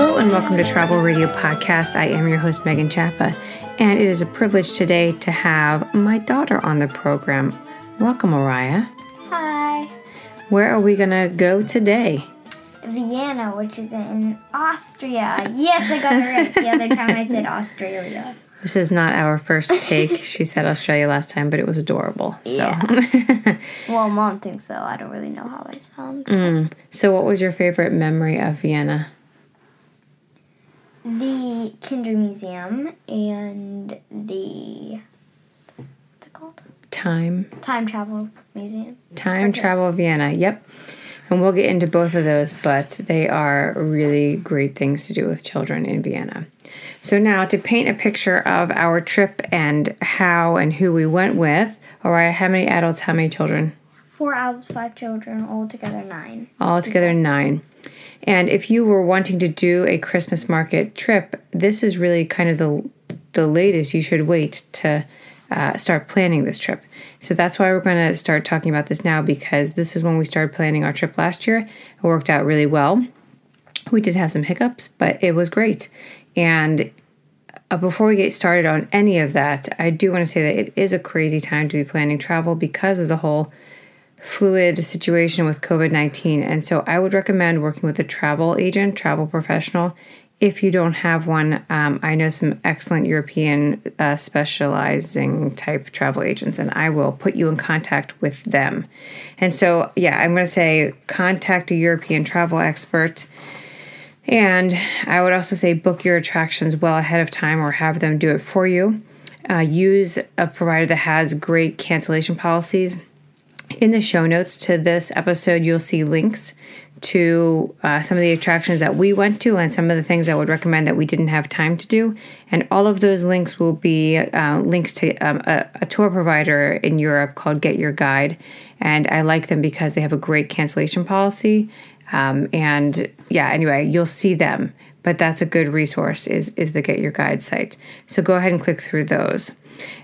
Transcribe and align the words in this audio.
Hello 0.00 0.16
and 0.16 0.30
welcome 0.30 0.56
to 0.56 0.64
Travel 0.64 1.02
Radio 1.02 1.26
Podcast. 1.34 1.94
I 1.94 2.06
am 2.06 2.26
your 2.26 2.38
host, 2.38 2.64
Megan 2.64 2.88
Chapa, 2.88 3.36
and 3.78 4.00
it 4.00 4.06
is 4.06 4.22
a 4.22 4.26
privilege 4.26 4.72
today 4.72 5.12
to 5.18 5.30
have 5.30 5.92
my 5.92 6.16
daughter 6.16 6.64
on 6.64 6.78
the 6.78 6.88
program. 6.88 7.52
Welcome, 7.98 8.30
Mariah. 8.30 8.86
Hi. 9.28 9.84
Where 10.48 10.70
are 10.70 10.80
we 10.80 10.96
going 10.96 11.10
to 11.10 11.28
go 11.28 11.60
today? 11.60 12.24
Vienna, 12.82 13.54
which 13.54 13.78
is 13.78 13.92
in 13.92 14.38
Austria. 14.54 15.52
Yes, 15.54 15.90
I 15.90 16.00
got 16.00 16.14
it 16.14 16.24
right 16.24 16.54
the 16.54 16.68
other 16.70 16.88
time 16.96 17.10
I 17.10 17.26
said 17.26 17.44
Australia. 17.60 18.34
This 18.62 18.76
is 18.76 18.90
not 18.90 19.12
our 19.12 19.36
first 19.36 19.70
take. 19.82 20.16
she 20.22 20.46
said 20.46 20.64
Australia 20.64 21.08
last 21.08 21.28
time, 21.28 21.50
but 21.50 21.60
it 21.60 21.66
was 21.66 21.76
adorable. 21.76 22.38
So, 22.44 22.52
Yeah. 22.52 23.58
Well, 23.86 24.08
mom 24.08 24.40
thinks 24.40 24.64
so. 24.64 24.76
I 24.76 24.96
don't 24.96 25.10
really 25.10 25.28
know 25.28 25.46
how 25.46 25.66
I 25.68 25.76
sound. 25.76 26.24
Mm. 26.24 26.72
so 26.88 27.12
what 27.12 27.26
was 27.26 27.42
your 27.42 27.52
favorite 27.52 27.92
memory 27.92 28.38
of 28.38 28.54
Vienna? 28.54 29.08
The 31.04 31.72
Kinder 31.80 32.12
Museum 32.12 32.92
and 33.08 34.00
the 34.10 35.00
what's 35.76 36.26
it 36.26 36.32
called? 36.32 36.60
Time, 36.90 37.50
Time 37.62 37.86
Travel 37.86 38.28
Museum. 38.54 38.96
time 39.14 39.52
travel 39.52 39.90
Vienna. 39.92 40.30
Yep. 40.32 40.66
And 41.30 41.40
we'll 41.40 41.52
get 41.52 41.66
into 41.66 41.86
both 41.86 42.14
of 42.16 42.24
those, 42.24 42.52
but 42.52 42.90
they 42.90 43.28
are 43.28 43.72
really 43.76 44.36
great 44.36 44.74
things 44.74 45.06
to 45.06 45.12
do 45.14 45.26
with 45.26 45.44
children 45.44 45.86
in 45.86 46.02
Vienna. 46.02 46.46
So 47.00 47.18
now 47.18 47.44
to 47.46 47.56
paint 47.56 47.88
a 47.88 47.94
picture 47.94 48.38
of 48.40 48.70
our 48.72 49.00
trip 49.00 49.40
and 49.52 49.96
how 50.02 50.56
and 50.56 50.74
who 50.74 50.92
we 50.92 51.06
went 51.06 51.36
with. 51.36 51.78
All 52.04 52.10
right, 52.10 52.32
how 52.32 52.48
many 52.48 52.66
adults, 52.66 53.00
how 53.00 53.12
many 53.12 53.28
children? 53.28 53.76
Four 54.08 54.34
adults, 54.34 54.70
five 54.70 54.94
children, 54.96 55.44
all 55.44 55.66
together 55.68 56.02
nine. 56.02 56.50
All 56.60 56.82
together 56.82 57.14
nine. 57.14 57.62
And 58.24 58.48
if 58.48 58.70
you 58.70 58.84
were 58.84 59.04
wanting 59.04 59.38
to 59.38 59.48
do 59.48 59.86
a 59.86 59.98
Christmas 59.98 60.48
market 60.48 60.94
trip, 60.94 61.42
this 61.52 61.82
is 61.82 61.98
really 61.98 62.24
kind 62.24 62.50
of 62.50 62.58
the 62.58 62.90
the 63.32 63.46
latest 63.46 63.94
you 63.94 64.02
should 64.02 64.22
wait 64.22 64.64
to 64.72 65.06
uh, 65.50 65.76
start 65.76 66.08
planning 66.08 66.44
this 66.44 66.58
trip. 66.58 66.82
So 67.20 67.34
that's 67.34 67.58
why 67.58 67.70
we're 67.70 67.80
going 67.80 68.08
to 68.08 68.14
start 68.14 68.44
talking 68.44 68.72
about 68.72 68.86
this 68.86 69.04
now 69.04 69.22
because 69.22 69.74
this 69.74 69.96
is 69.96 70.02
when 70.02 70.16
we 70.16 70.24
started 70.24 70.54
planning 70.54 70.84
our 70.84 70.92
trip 70.92 71.18
last 71.18 71.46
year. 71.46 71.58
It 71.58 72.02
worked 72.02 72.30
out 72.30 72.44
really 72.44 72.66
well. 72.66 73.04
We 73.90 74.00
did 74.00 74.16
have 74.16 74.30
some 74.30 74.44
hiccups, 74.44 74.88
but 74.88 75.22
it 75.22 75.32
was 75.32 75.50
great. 75.50 75.88
And 76.36 76.90
uh, 77.70 77.76
before 77.76 78.08
we 78.08 78.16
get 78.16 78.32
started 78.32 78.66
on 78.66 78.88
any 78.92 79.18
of 79.18 79.32
that, 79.32 79.68
I 79.78 79.90
do 79.90 80.12
want 80.12 80.24
to 80.24 80.30
say 80.30 80.42
that 80.42 80.58
it 80.58 80.72
is 80.76 80.92
a 80.92 80.98
crazy 80.98 81.40
time 81.40 81.68
to 81.68 81.76
be 81.76 81.88
planning 81.88 82.18
travel 82.18 82.54
because 82.54 82.98
of 82.98 83.08
the 83.08 83.18
whole 83.18 83.52
fluid 84.20 84.84
situation 84.84 85.46
with 85.46 85.60
COVID 85.60 85.90
19. 85.90 86.42
And 86.42 86.62
so 86.62 86.84
I 86.86 86.98
would 86.98 87.14
recommend 87.14 87.62
working 87.62 87.86
with 87.86 87.98
a 87.98 88.04
travel 88.04 88.56
agent, 88.58 88.96
travel 88.96 89.26
professional. 89.26 89.96
If 90.40 90.62
you 90.62 90.70
don't 90.70 90.94
have 90.94 91.26
one, 91.26 91.64
um, 91.68 92.00
I 92.02 92.14
know 92.14 92.30
some 92.30 92.60
excellent 92.64 93.06
European 93.06 93.82
uh, 93.98 94.16
specializing 94.16 95.54
type 95.54 95.90
travel 95.90 96.22
agents, 96.22 96.58
and 96.58 96.70
I 96.70 96.88
will 96.88 97.12
put 97.12 97.36
you 97.36 97.48
in 97.48 97.56
contact 97.58 98.18
with 98.22 98.44
them. 98.44 98.86
And 99.36 99.52
so, 99.52 99.92
yeah, 99.96 100.18
I'm 100.18 100.32
going 100.32 100.46
to 100.46 100.50
say 100.50 100.94
contact 101.08 101.70
a 101.70 101.74
European 101.74 102.24
travel 102.24 102.58
expert. 102.58 103.26
And 104.26 104.78
I 105.06 105.20
would 105.20 105.34
also 105.34 105.56
say 105.56 105.74
book 105.74 106.04
your 106.04 106.16
attractions 106.16 106.76
well 106.76 106.96
ahead 106.96 107.20
of 107.20 107.30
time 107.30 107.60
or 107.60 107.72
have 107.72 108.00
them 108.00 108.16
do 108.16 108.30
it 108.30 108.38
for 108.38 108.66
you. 108.66 109.02
Uh, 109.48 109.58
use 109.58 110.18
a 110.38 110.46
provider 110.46 110.86
that 110.86 110.96
has 110.96 111.34
great 111.34 111.76
cancellation 111.76 112.36
policies. 112.36 113.04
In 113.78 113.92
the 113.92 114.00
show 114.00 114.26
notes 114.26 114.58
to 114.66 114.76
this 114.76 115.12
episode, 115.14 115.64
you'll 115.64 115.78
see 115.78 116.04
links 116.04 116.54
to 117.00 117.74
uh, 117.82 118.02
some 118.02 118.18
of 118.18 118.22
the 118.22 118.32
attractions 118.32 118.80
that 118.80 118.94
we 118.94 119.12
went 119.12 119.40
to 119.40 119.56
and 119.56 119.72
some 119.72 119.90
of 119.90 119.96
the 119.96 120.02
things 120.02 120.28
I 120.28 120.34
would 120.34 120.48
recommend 120.48 120.86
that 120.86 120.96
we 120.96 121.06
didn't 121.06 121.28
have 121.28 121.48
time 121.48 121.76
to 121.78 121.88
do. 121.88 122.14
And 122.50 122.66
all 122.70 122.86
of 122.86 123.00
those 123.00 123.24
links 123.24 123.58
will 123.58 123.72
be 123.72 124.18
uh, 124.18 124.60
links 124.60 124.92
to 124.94 125.16
um, 125.18 125.40
a, 125.46 125.66
a 125.76 125.86
tour 125.86 126.10
provider 126.10 126.72
in 126.72 126.98
Europe 126.98 127.36
called 127.36 127.62
Get 127.62 127.78
Your 127.78 127.92
Guide. 127.92 128.36
And 128.80 129.06
I 129.08 129.22
like 129.22 129.46
them 129.48 129.62
because 129.62 129.94
they 129.94 130.02
have 130.02 130.12
a 130.12 130.18
great 130.18 130.50
cancellation 130.50 131.04
policy. 131.04 131.70
Um, 132.12 132.48
and 132.52 133.10
yeah, 133.30 133.48
anyway, 133.50 133.86
you'll 133.86 134.04
see 134.04 134.34
them. 134.34 134.74
But 135.02 135.18
that's 135.18 135.40
a 135.40 135.46
good 135.46 135.68
resource 135.68 136.26
is 136.26 136.50
is 136.56 136.72
the 136.72 136.82
Get 136.82 136.98
Your 136.98 137.12
Guide 137.12 137.42
site. 137.42 137.76
So 138.06 138.22
go 138.22 138.34
ahead 138.34 138.52
and 138.52 138.60
click 138.60 138.80
through 138.80 139.04
those. 139.04 139.52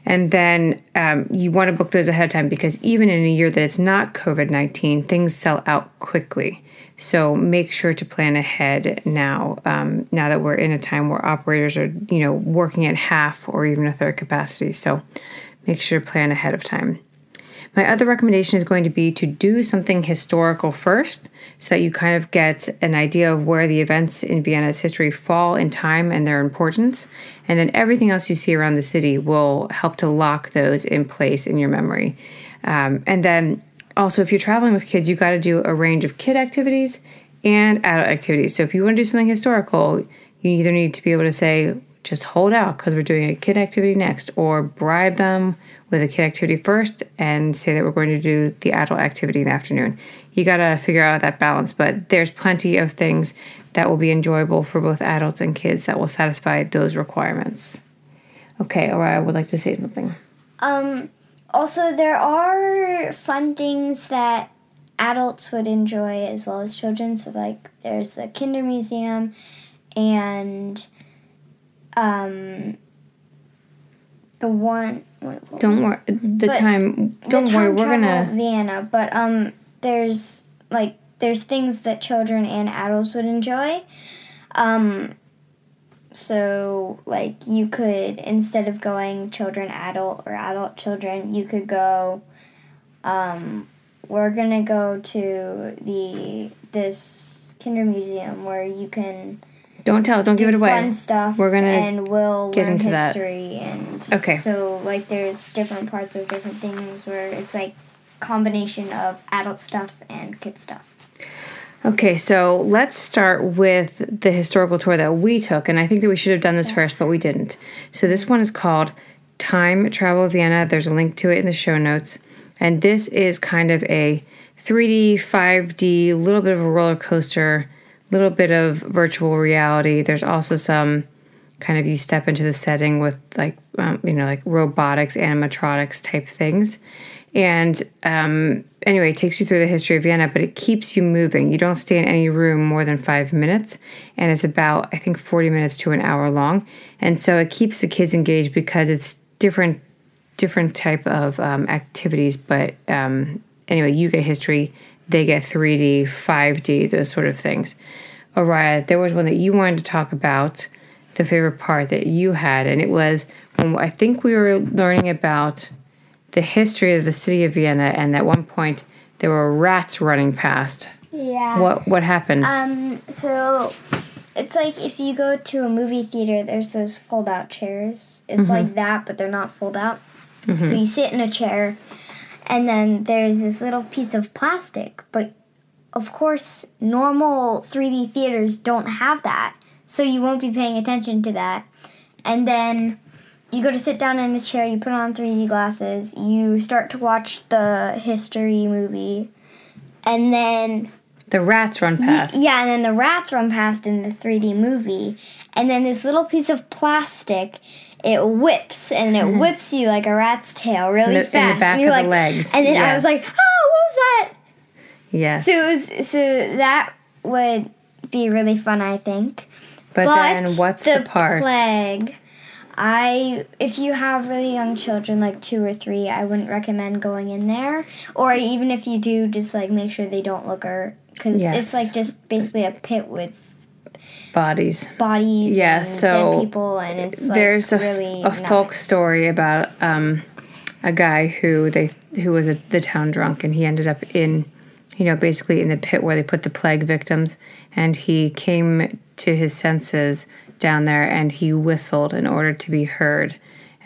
And 0.04 0.30
then 0.30 0.80
um, 0.94 1.26
you 1.30 1.50
want 1.50 1.68
to 1.68 1.76
book 1.76 1.90
those 1.90 2.08
ahead 2.08 2.26
of 2.26 2.32
time 2.32 2.48
because 2.48 2.82
even 2.82 3.08
in 3.08 3.24
a 3.24 3.28
year 3.28 3.50
that 3.50 3.62
it's 3.62 3.78
not 3.78 4.14
COVID 4.14 4.50
19, 4.50 5.02
things 5.02 5.34
sell 5.34 5.62
out 5.66 5.98
quickly. 5.98 6.64
So 6.96 7.36
make 7.36 7.70
sure 7.70 7.92
to 7.92 8.04
plan 8.04 8.36
ahead 8.36 9.02
now, 9.04 9.58
um, 9.64 10.08
now 10.12 10.28
that 10.30 10.40
we're 10.40 10.54
in 10.54 10.72
a 10.72 10.78
time 10.78 11.10
where 11.10 11.24
operators 11.24 11.76
are, 11.76 11.92
you 12.08 12.20
know, 12.20 12.32
working 12.32 12.86
at 12.86 12.96
half 12.96 13.46
or 13.48 13.66
even 13.66 13.86
a 13.86 13.92
third 13.92 14.16
capacity. 14.16 14.72
So 14.72 15.02
make 15.66 15.80
sure 15.80 16.00
to 16.00 16.06
plan 16.06 16.32
ahead 16.32 16.54
of 16.54 16.64
time. 16.64 17.00
My 17.76 17.86
other 17.86 18.06
recommendation 18.06 18.56
is 18.56 18.64
going 18.64 18.84
to 18.84 18.90
be 18.90 19.12
to 19.12 19.26
do 19.26 19.62
something 19.62 20.02
historical 20.02 20.72
first 20.72 21.28
so 21.58 21.74
that 21.74 21.82
you 21.82 21.92
kind 21.92 22.16
of 22.16 22.30
get 22.30 22.70
an 22.80 22.94
idea 22.94 23.30
of 23.30 23.46
where 23.46 23.68
the 23.68 23.82
events 23.82 24.22
in 24.22 24.42
Vienna's 24.42 24.80
history 24.80 25.10
fall 25.10 25.56
in 25.56 25.68
time 25.68 26.10
and 26.10 26.26
their 26.26 26.40
importance. 26.40 27.06
And 27.46 27.58
then 27.58 27.70
everything 27.74 28.10
else 28.10 28.30
you 28.30 28.34
see 28.34 28.54
around 28.54 28.74
the 28.74 28.82
city 28.82 29.18
will 29.18 29.68
help 29.70 29.96
to 29.96 30.08
lock 30.08 30.52
those 30.52 30.86
in 30.86 31.04
place 31.04 31.46
in 31.46 31.58
your 31.58 31.68
memory. 31.68 32.16
Um, 32.64 33.04
and 33.06 33.22
then 33.22 33.62
also, 33.94 34.22
if 34.22 34.32
you're 34.32 34.38
traveling 34.38 34.72
with 34.72 34.86
kids, 34.86 35.08
you 35.08 35.14
got 35.14 35.30
to 35.30 35.38
do 35.38 35.62
a 35.64 35.74
range 35.74 36.04
of 36.04 36.16
kid 36.16 36.36
activities 36.36 37.02
and 37.44 37.84
adult 37.84 38.08
activities. 38.08 38.56
So 38.56 38.62
if 38.62 38.74
you 38.74 38.84
want 38.84 38.96
to 38.96 39.02
do 39.02 39.04
something 39.04 39.28
historical, 39.28 40.06
you 40.40 40.50
either 40.50 40.72
need 40.72 40.94
to 40.94 41.02
be 41.02 41.12
able 41.12 41.24
to 41.24 41.32
say, 41.32 41.74
just 42.06 42.24
hold 42.24 42.52
out 42.52 42.78
because 42.78 42.94
we're 42.94 43.02
doing 43.02 43.28
a 43.28 43.34
kid 43.34 43.58
activity 43.58 43.94
next, 43.94 44.30
or 44.36 44.62
bribe 44.62 45.16
them 45.16 45.56
with 45.90 46.02
a 46.02 46.08
kid 46.08 46.22
activity 46.22 46.56
first 46.56 47.02
and 47.18 47.56
say 47.56 47.74
that 47.74 47.82
we're 47.82 47.90
going 47.90 48.08
to 48.08 48.20
do 48.20 48.54
the 48.60 48.72
adult 48.72 49.00
activity 49.00 49.40
in 49.40 49.46
the 49.46 49.52
afternoon. 49.52 49.98
You 50.32 50.44
got 50.44 50.58
to 50.58 50.76
figure 50.76 51.02
out 51.02 51.20
that 51.22 51.38
balance, 51.38 51.72
but 51.72 52.08
there's 52.08 52.30
plenty 52.30 52.76
of 52.76 52.92
things 52.92 53.34
that 53.72 53.88
will 53.88 53.96
be 53.96 54.10
enjoyable 54.10 54.62
for 54.62 54.80
both 54.80 55.02
adults 55.02 55.40
and 55.40 55.54
kids 55.54 55.86
that 55.86 55.98
will 55.98 56.08
satisfy 56.08 56.62
those 56.62 56.96
requirements. 56.96 57.82
Okay, 58.60 58.90
or 58.90 59.04
I 59.04 59.18
would 59.18 59.34
like 59.34 59.48
to 59.48 59.58
say 59.58 59.74
something. 59.74 60.14
Um, 60.60 61.10
also, 61.52 61.94
there 61.94 62.16
are 62.16 63.12
fun 63.12 63.54
things 63.54 64.08
that 64.08 64.50
adults 64.98 65.52
would 65.52 65.66
enjoy 65.66 66.24
as 66.24 66.46
well 66.46 66.60
as 66.60 66.74
children. 66.76 67.16
So, 67.16 67.32
like, 67.32 67.70
there's 67.82 68.14
the 68.14 68.28
Kinder 68.28 68.62
Museum 68.62 69.34
and 69.94 70.86
um, 71.96 72.76
the 74.38 74.48
one. 74.48 75.04
What, 75.20 75.58
Don't 75.60 75.82
worry. 75.82 76.00
The 76.06 76.48
time. 76.48 77.18
Don't 77.28 77.52
worry. 77.52 77.68
time 77.68 77.76
We're 77.76 77.88
gonna. 77.88 78.30
Vienna, 78.32 78.88
but 78.90 79.14
um, 79.14 79.52
there's 79.80 80.48
like 80.70 80.98
there's 81.18 81.42
things 81.42 81.82
that 81.82 82.02
children 82.02 82.44
and 82.44 82.68
adults 82.68 83.14
would 83.14 83.24
enjoy. 83.24 83.82
Um, 84.54 85.14
so 86.12 87.00
like 87.06 87.46
you 87.46 87.68
could 87.68 88.18
instead 88.18 88.68
of 88.68 88.80
going 88.80 89.30
children 89.30 89.68
adult 89.68 90.22
or 90.26 90.34
adult 90.34 90.76
children, 90.76 91.34
you 91.34 91.44
could 91.44 91.66
go. 91.66 92.22
Um, 93.04 93.68
we're 94.08 94.30
gonna 94.30 94.62
go 94.62 95.00
to 95.00 95.76
the 95.80 96.50
this 96.72 97.54
Kinder 97.62 97.84
Museum 97.84 98.44
where 98.44 98.64
you 98.64 98.88
can 98.88 99.42
Don't 99.86 100.04
tell. 100.04 100.22
Don't 100.22 100.36
give 100.36 100.48
it 100.48 100.54
away. 100.56 100.68
fun 100.68 100.92
stuff. 100.92 101.38
We're 101.38 101.52
gonna 101.52 101.68
and 101.68 102.08
we'll 102.08 102.50
get 102.50 102.64
learn 102.64 102.72
into 102.72 102.90
that. 102.90 103.14
history 103.14 103.56
and 103.56 104.06
Okay. 104.12 104.36
So 104.36 104.82
like, 104.84 105.08
there's 105.08 105.52
different 105.52 105.90
parts 105.90 106.16
of 106.16 106.28
different 106.28 106.58
things 106.58 107.06
where 107.06 107.28
it's 107.28 107.54
like 107.54 107.74
combination 108.20 108.92
of 108.92 109.22
adult 109.30 109.60
stuff 109.60 110.02
and 110.08 110.40
kid 110.40 110.58
stuff. 110.58 110.92
Okay, 111.84 112.16
so 112.16 112.56
let's 112.56 112.98
start 112.98 113.44
with 113.44 114.20
the 114.20 114.32
historical 114.32 114.76
tour 114.76 114.96
that 114.96 115.14
we 115.14 115.38
took, 115.38 115.68
and 115.68 115.78
I 115.78 115.86
think 115.86 116.00
that 116.00 116.08
we 116.08 116.16
should 116.16 116.32
have 116.32 116.40
done 116.40 116.56
this 116.56 116.70
first, 116.70 116.98
but 116.98 117.06
we 117.06 117.16
didn't. 117.16 117.56
So 117.92 118.08
this 118.08 118.28
one 118.28 118.40
is 118.40 118.50
called 118.50 118.90
Time 119.38 119.88
Travel 119.90 120.26
Vienna. 120.28 120.66
There's 120.66 120.88
a 120.88 120.94
link 120.94 121.14
to 121.18 121.30
it 121.30 121.38
in 121.38 121.46
the 121.46 121.52
show 121.52 121.78
notes, 121.78 122.18
and 122.58 122.82
this 122.82 123.06
is 123.06 123.38
kind 123.38 123.70
of 123.70 123.84
a 123.84 124.24
3D, 124.58 125.14
5D, 125.14 126.08
a 126.08 126.14
little 126.14 126.40
bit 126.40 126.54
of 126.54 126.60
a 126.60 126.68
roller 126.68 126.96
coaster, 126.96 127.70
little 128.10 128.30
bit 128.30 128.50
of 128.50 128.78
virtual 128.78 129.36
reality. 129.36 130.02
There's 130.02 130.22
also 130.22 130.56
some 130.56 131.04
kind 131.58 131.78
of 131.78 131.86
you 131.86 131.96
step 131.96 132.28
into 132.28 132.42
the 132.42 132.52
setting 132.52 133.00
with 133.00 133.18
like 133.36 133.56
um, 133.78 134.00
you 134.04 134.12
know 134.12 134.24
like 134.24 134.42
robotics, 134.44 135.16
animatronics 135.16 136.02
type 136.02 136.26
things, 136.26 136.78
and 137.34 137.82
um, 138.02 138.64
anyway, 138.82 139.10
it 139.10 139.16
takes 139.16 139.40
you 139.40 139.46
through 139.46 139.58
the 139.58 139.66
history 139.66 139.96
of 139.96 140.02
Vienna, 140.02 140.28
but 140.28 140.40
it 140.40 140.54
keeps 140.54 140.96
you 140.96 141.02
moving. 141.02 141.52
You 141.52 141.58
don't 141.58 141.74
stay 141.74 141.98
in 141.98 142.04
any 142.06 142.28
room 142.28 142.64
more 142.64 142.84
than 142.84 142.96
five 142.96 143.32
minutes, 143.32 143.78
and 144.16 144.32
it's 144.32 144.44
about 144.44 144.88
I 144.92 144.98
think 144.98 145.18
forty 145.18 145.50
minutes 145.50 145.76
to 145.78 145.92
an 145.92 146.00
hour 146.00 146.30
long, 146.30 146.66
and 147.00 147.18
so 147.18 147.38
it 147.38 147.50
keeps 147.50 147.80
the 147.80 147.88
kids 147.88 148.14
engaged 148.14 148.54
because 148.54 148.88
it's 148.88 149.20
different 149.38 149.82
different 150.36 150.76
type 150.76 151.06
of 151.06 151.40
um, 151.40 151.68
activities. 151.68 152.36
But 152.36 152.74
um, 152.88 153.42
anyway, 153.68 153.92
you 153.92 154.10
get 154.10 154.22
history, 154.22 154.72
they 155.08 155.24
get 155.24 155.44
three 155.44 155.76
D, 155.76 156.04
five 156.04 156.62
D, 156.62 156.86
those 156.86 157.10
sort 157.10 157.26
of 157.26 157.38
things. 157.38 157.76
Araya, 158.36 158.86
there 158.86 158.98
was 158.98 159.14
one 159.14 159.24
that 159.24 159.36
you 159.36 159.52
wanted 159.52 159.78
to 159.78 159.84
talk 159.84 160.12
about, 160.12 160.68
the 161.14 161.24
favorite 161.24 161.58
part 161.58 161.88
that 161.88 162.06
you 162.06 162.32
had, 162.32 162.66
and 162.66 162.80
it 162.80 162.90
was 162.90 163.26
when 163.56 163.76
I 163.76 163.88
think 163.88 164.22
we 164.22 164.34
were 164.34 164.58
learning 164.58 165.08
about 165.08 165.70
the 166.32 166.42
history 166.42 166.94
of 166.94 167.04
the 167.04 167.12
city 167.12 167.44
of 167.44 167.54
Vienna, 167.54 167.94
and 167.96 168.14
at 168.14 168.26
one 168.26 168.44
point 168.44 168.84
there 169.20 169.30
were 169.30 169.54
rats 169.54 170.00
running 170.00 170.34
past. 170.34 170.90
Yeah. 171.10 171.58
What 171.58 171.88
what 171.88 172.02
happened? 172.02 172.44
Um, 172.44 173.00
so 173.08 173.72
it's 174.34 174.54
like 174.54 174.78
if 174.78 175.00
you 175.00 175.14
go 175.14 175.38
to 175.38 175.64
a 175.64 175.68
movie 175.68 176.02
theater, 176.02 176.44
there's 176.44 176.74
those 176.74 176.98
fold 176.98 177.26
out 177.26 177.48
chairs. 177.48 178.22
It's 178.28 178.50
like 178.50 178.74
that, 178.74 179.06
but 179.06 179.16
they're 179.16 179.30
not 179.30 179.50
fold 179.50 179.76
out. 179.78 180.00
So 180.44 180.52
you 180.52 180.86
sit 180.86 181.12
in 181.12 181.20
a 181.20 181.30
chair, 181.30 181.76
and 182.46 182.68
then 182.68 183.04
there's 183.04 183.40
this 183.40 183.60
little 183.60 183.84
piece 183.84 184.14
of 184.14 184.32
plastic. 184.34 185.02
But 185.12 185.32
of 185.92 186.12
course, 186.12 186.66
normal 186.80 187.62
3D 187.62 188.12
theaters 188.12 188.56
don't 188.56 188.86
have 188.86 189.22
that. 189.22 189.56
So 189.86 190.02
you 190.02 190.20
won't 190.20 190.40
be 190.40 190.50
paying 190.50 190.76
attention 190.76 191.22
to 191.22 191.32
that. 191.32 191.66
And 192.24 192.46
then 192.46 192.98
you 193.50 193.62
go 193.62 193.70
to 193.70 193.78
sit 193.78 193.98
down 193.98 194.18
in 194.18 194.34
a 194.34 194.40
chair, 194.40 194.66
you 194.66 194.78
put 194.78 194.92
on 194.92 195.14
3D 195.14 195.48
glasses, 195.48 196.14
you 196.16 196.60
start 196.60 196.90
to 196.90 196.98
watch 196.98 197.48
the 197.48 197.92
history 197.92 198.66
movie, 198.66 199.30
and 200.04 200.32
then 200.32 200.92
the 201.28 201.40
rats 201.40 201.80
run 201.80 201.96
past. 201.96 202.36
yeah, 202.36 202.62
and 202.62 202.70
then 202.70 202.82
the 202.82 202.96
rats 202.96 203.32
run 203.32 203.50
past 203.50 203.86
in 203.86 204.02
the 204.02 204.10
3D 204.10 204.56
movie, 204.56 205.16
and 205.54 205.70
then 205.70 205.84
this 205.84 206.04
little 206.04 206.24
piece 206.24 206.48
of 206.48 206.68
plastic, 206.70 207.58
it 208.06 208.24
whips 208.26 208.92
and 208.92 209.16
it 209.16 209.24
whips 209.26 209.72
you 209.72 209.88
like 209.88 210.06
a 210.06 210.14
rat's 210.14 210.54
tail 210.54 210.90
really 210.90 211.16
Mm-hmm. 211.16 211.16
In 211.16 211.18
the- 211.18 211.24
the 211.24 211.30
fast. 211.30 211.60
back 211.60 211.72
and 211.74 211.80
you're 211.82 211.90
of 211.90 211.96
the 211.96 212.02
like, 212.02 212.10
legs, 212.34 212.50
And 212.54 212.64
then 212.66 212.76
I 212.82 212.94
was 212.94 213.04
like, 213.04 213.20
oh, 213.20 213.70
what 213.72 213.82
was 213.88 213.96
that? 213.96 214.32
Yes. 215.10 215.44
So 215.44 215.50
it 215.52 215.66
was, 215.98 216.08
so 216.08 216.18
that 216.18 216.92
would 217.22 217.70
be 218.10 218.28
really 218.30 218.56
fun, 218.56 218.80
I 218.80 218.96
think. 218.98 219.48
but, 219.94 220.06
then 220.14 220.46
what's 220.56 220.84
the, 220.84 221.04
part? 221.06 221.42
plague? 221.42 222.14
I 222.78 223.46
if 223.58 223.78
you 223.78 223.94
have 223.94 224.28
really 224.28 224.52
young 224.52 224.76
children 224.76 225.18
like 225.18 225.40
two 225.40 225.64
or 225.64 225.72
three, 225.72 226.10
I 226.10 226.24
wouldn't 226.26 226.50
recommend 226.50 227.00
going 227.00 227.30
in 227.30 227.46
there. 227.48 227.86
Or 228.14 228.34
even 228.34 228.70
if 228.70 228.86
you 228.86 228.98
do, 228.98 229.28
just 229.28 229.54
like 229.54 229.70
make 229.70 229.90
sure 229.90 230.04
they 230.06 230.20
don't 230.20 230.46
look 230.46 230.64
or 230.66 230.94
because 231.14 231.40
Yes. 231.40 231.56
it's 231.56 231.72
like 231.74 231.94
just 231.94 232.28
basically 232.28 232.64
a 232.66 232.72
pit 232.72 233.08
with 233.08 233.32
Bodies. 234.36 234.86
bodies 234.98 235.56
Yeah, 235.56 235.82
so 235.82 236.32
dead 236.32 236.40
people 236.42 236.78
and 236.78 237.00
it's 237.00 237.22
like 237.22 237.34
There's 237.34 237.72
a, 237.72 237.76
f- 237.76 237.80
really 237.80 238.20
a 238.20 238.28
not- 238.28 238.46
folk 238.46 238.74
story 238.74 239.28
about 239.28 239.70
um, 239.80 240.22
a 240.82 240.92
guy 240.92 241.28
who 241.28 241.70
they 241.70 241.88
who 242.16 242.32
was 242.32 242.46
a, 242.46 242.54
the 242.68 242.82
town 242.82 243.12
drunk, 243.12 243.44
and 243.44 243.54
he 243.54 243.64
ended 243.64 243.86
up 243.86 244.14
in, 244.14 244.44
you 244.98 245.06
know, 245.06 245.16
basically 245.16 245.62
in 245.62 245.70
the 245.70 245.78
pit 245.78 246.02
where 246.02 246.14
they 246.16 246.22
put 246.22 246.42
the 246.42 246.50
plague 246.50 246.82
victims, 246.82 247.38
and 247.74 247.96
he 247.96 248.28
came 248.28 248.98
to 249.16 249.34
his 249.34 249.54
senses 249.54 250.26
down 250.58 250.84
there, 250.84 251.10
and 251.10 251.32
he 251.32 251.54
whistled 251.54 252.12
in 252.12 252.26
order 252.26 252.52
to 252.52 252.70
be 252.70 252.84
heard, 252.84 253.36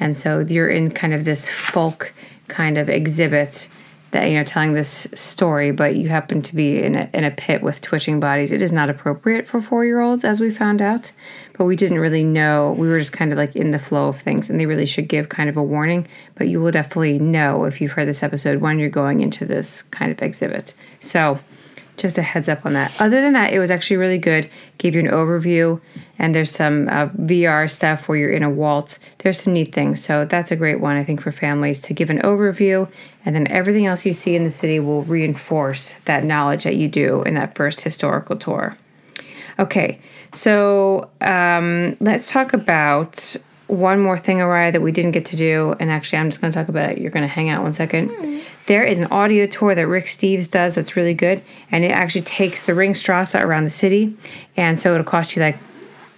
and 0.00 0.16
so 0.16 0.40
you're 0.40 0.68
in 0.68 0.90
kind 0.90 1.14
of 1.14 1.24
this 1.24 1.48
folk 1.48 2.12
kind 2.48 2.76
of 2.76 2.88
exhibit 2.88 3.68
that 4.12 4.24
you 4.26 4.34
know 4.34 4.44
telling 4.44 4.72
this 4.72 5.06
story 5.14 5.70
but 5.70 5.96
you 5.96 6.08
happen 6.08 6.42
to 6.42 6.54
be 6.54 6.82
in 6.82 6.96
a, 6.96 7.10
in 7.14 7.24
a 7.24 7.30
pit 7.30 7.62
with 7.62 7.80
twitching 7.80 8.20
bodies. 8.20 8.52
It 8.52 8.62
is 8.62 8.72
not 8.72 8.90
appropriate 8.90 9.46
for 9.46 9.60
four 9.60 9.84
year 9.84 10.00
olds 10.00 10.24
as 10.24 10.40
we 10.40 10.50
found 10.50 10.82
out 10.82 11.12
but 11.56 11.64
we 11.66 11.76
didn't 11.76 11.98
really 11.98 12.24
know. 12.24 12.74
We 12.78 12.88
were 12.88 12.98
just 12.98 13.12
kind 13.12 13.32
of 13.32 13.38
like 13.38 13.54
in 13.54 13.70
the 13.70 13.78
flow 13.78 14.08
of 14.08 14.18
things 14.18 14.50
and 14.50 14.58
they 14.58 14.66
really 14.66 14.86
should 14.86 15.08
give 15.08 15.28
kind 15.28 15.48
of 15.48 15.56
a 15.56 15.62
warning 15.62 16.06
but 16.34 16.48
you 16.48 16.60
will 16.60 16.72
definitely 16.72 17.18
know 17.18 17.64
if 17.64 17.80
you've 17.80 17.92
heard 17.92 18.08
this 18.08 18.22
episode 18.22 18.60
when 18.60 18.78
you're 18.78 18.88
going 18.88 19.20
into 19.20 19.44
this 19.44 19.82
kind 19.82 20.10
of 20.10 20.22
exhibit. 20.22 20.74
So 21.00 21.38
just 22.00 22.18
a 22.18 22.22
heads 22.22 22.48
up 22.48 22.64
on 22.66 22.72
that. 22.72 22.98
Other 23.00 23.20
than 23.20 23.32
that, 23.34 23.52
it 23.52 23.58
was 23.58 23.70
actually 23.70 23.96
really 23.98 24.18
good. 24.18 24.48
Gave 24.78 24.94
you 24.94 25.00
an 25.00 25.08
overview, 25.08 25.80
and 26.18 26.34
there's 26.34 26.50
some 26.50 26.88
uh, 26.88 27.08
VR 27.08 27.70
stuff 27.70 28.08
where 28.08 28.18
you're 28.18 28.30
in 28.30 28.42
a 28.42 28.50
waltz. 28.50 28.98
There's 29.18 29.40
some 29.40 29.52
neat 29.52 29.74
things. 29.74 30.02
So 30.02 30.24
that's 30.24 30.50
a 30.50 30.56
great 30.56 30.80
one, 30.80 30.96
I 30.96 31.04
think, 31.04 31.20
for 31.20 31.32
families 31.32 31.82
to 31.82 31.94
give 31.94 32.10
an 32.10 32.20
overview, 32.20 32.90
and 33.24 33.34
then 33.34 33.46
everything 33.48 33.86
else 33.86 34.06
you 34.06 34.12
see 34.12 34.34
in 34.34 34.44
the 34.44 34.50
city 34.50 34.80
will 34.80 35.02
reinforce 35.04 35.94
that 36.04 36.24
knowledge 36.24 36.64
that 36.64 36.76
you 36.76 36.88
do 36.88 37.22
in 37.22 37.34
that 37.34 37.54
first 37.54 37.82
historical 37.82 38.36
tour. 38.36 38.76
Okay, 39.58 40.00
so 40.32 41.10
um, 41.20 41.96
let's 42.00 42.30
talk 42.30 42.54
about 42.54 43.36
one 43.70 44.00
more 44.00 44.18
thing, 44.18 44.38
Araya, 44.38 44.72
that 44.72 44.82
we 44.82 44.92
didn't 44.92 45.12
get 45.12 45.24
to 45.26 45.36
do. 45.36 45.76
And 45.78 45.90
actually, 45.90 46.18
I'm 46.18 46.30
just 46.30 46.40
going 46.40 46.52
to 46.52 46.58
talk 46.58 46.68
about 46.68 46.90
it. 46.90 46.98
You're 46.98 47.10
going 47.10 47.22
to 47.22 47.28
hang 47.28 47.48
out 47.48 47.62
one 47.62 47.72
second. 47.72 48.08
Hmm. 48.08 48.38
There 48.66 48.84
is 48.84 49.00
an 49.00 49.06
audio 49.06 49.46
tour 49.46 49.74
that 49.74 49.86
Rick 49.86 50.06
Steves 50.06 50.50
does 50.50 50.74
that's 50.74 50.96
really 50.96 51.14
good. 51.14 51.42
And 51.70 51.84
it 51.84 51.92
actually 51.92 52.22
takes 52.22 52.64
the 52.64 52.72
Ringstrasse 52.72 53.40
around 53.40 53.64
the 53.64 53.70
city. 53.70 54.16
And 54.56 54.78
so 54.78 54.94
it'll 54.94 55.04
cost 55.04 55.36
you 55.36 55.42
like, 55.42 55.58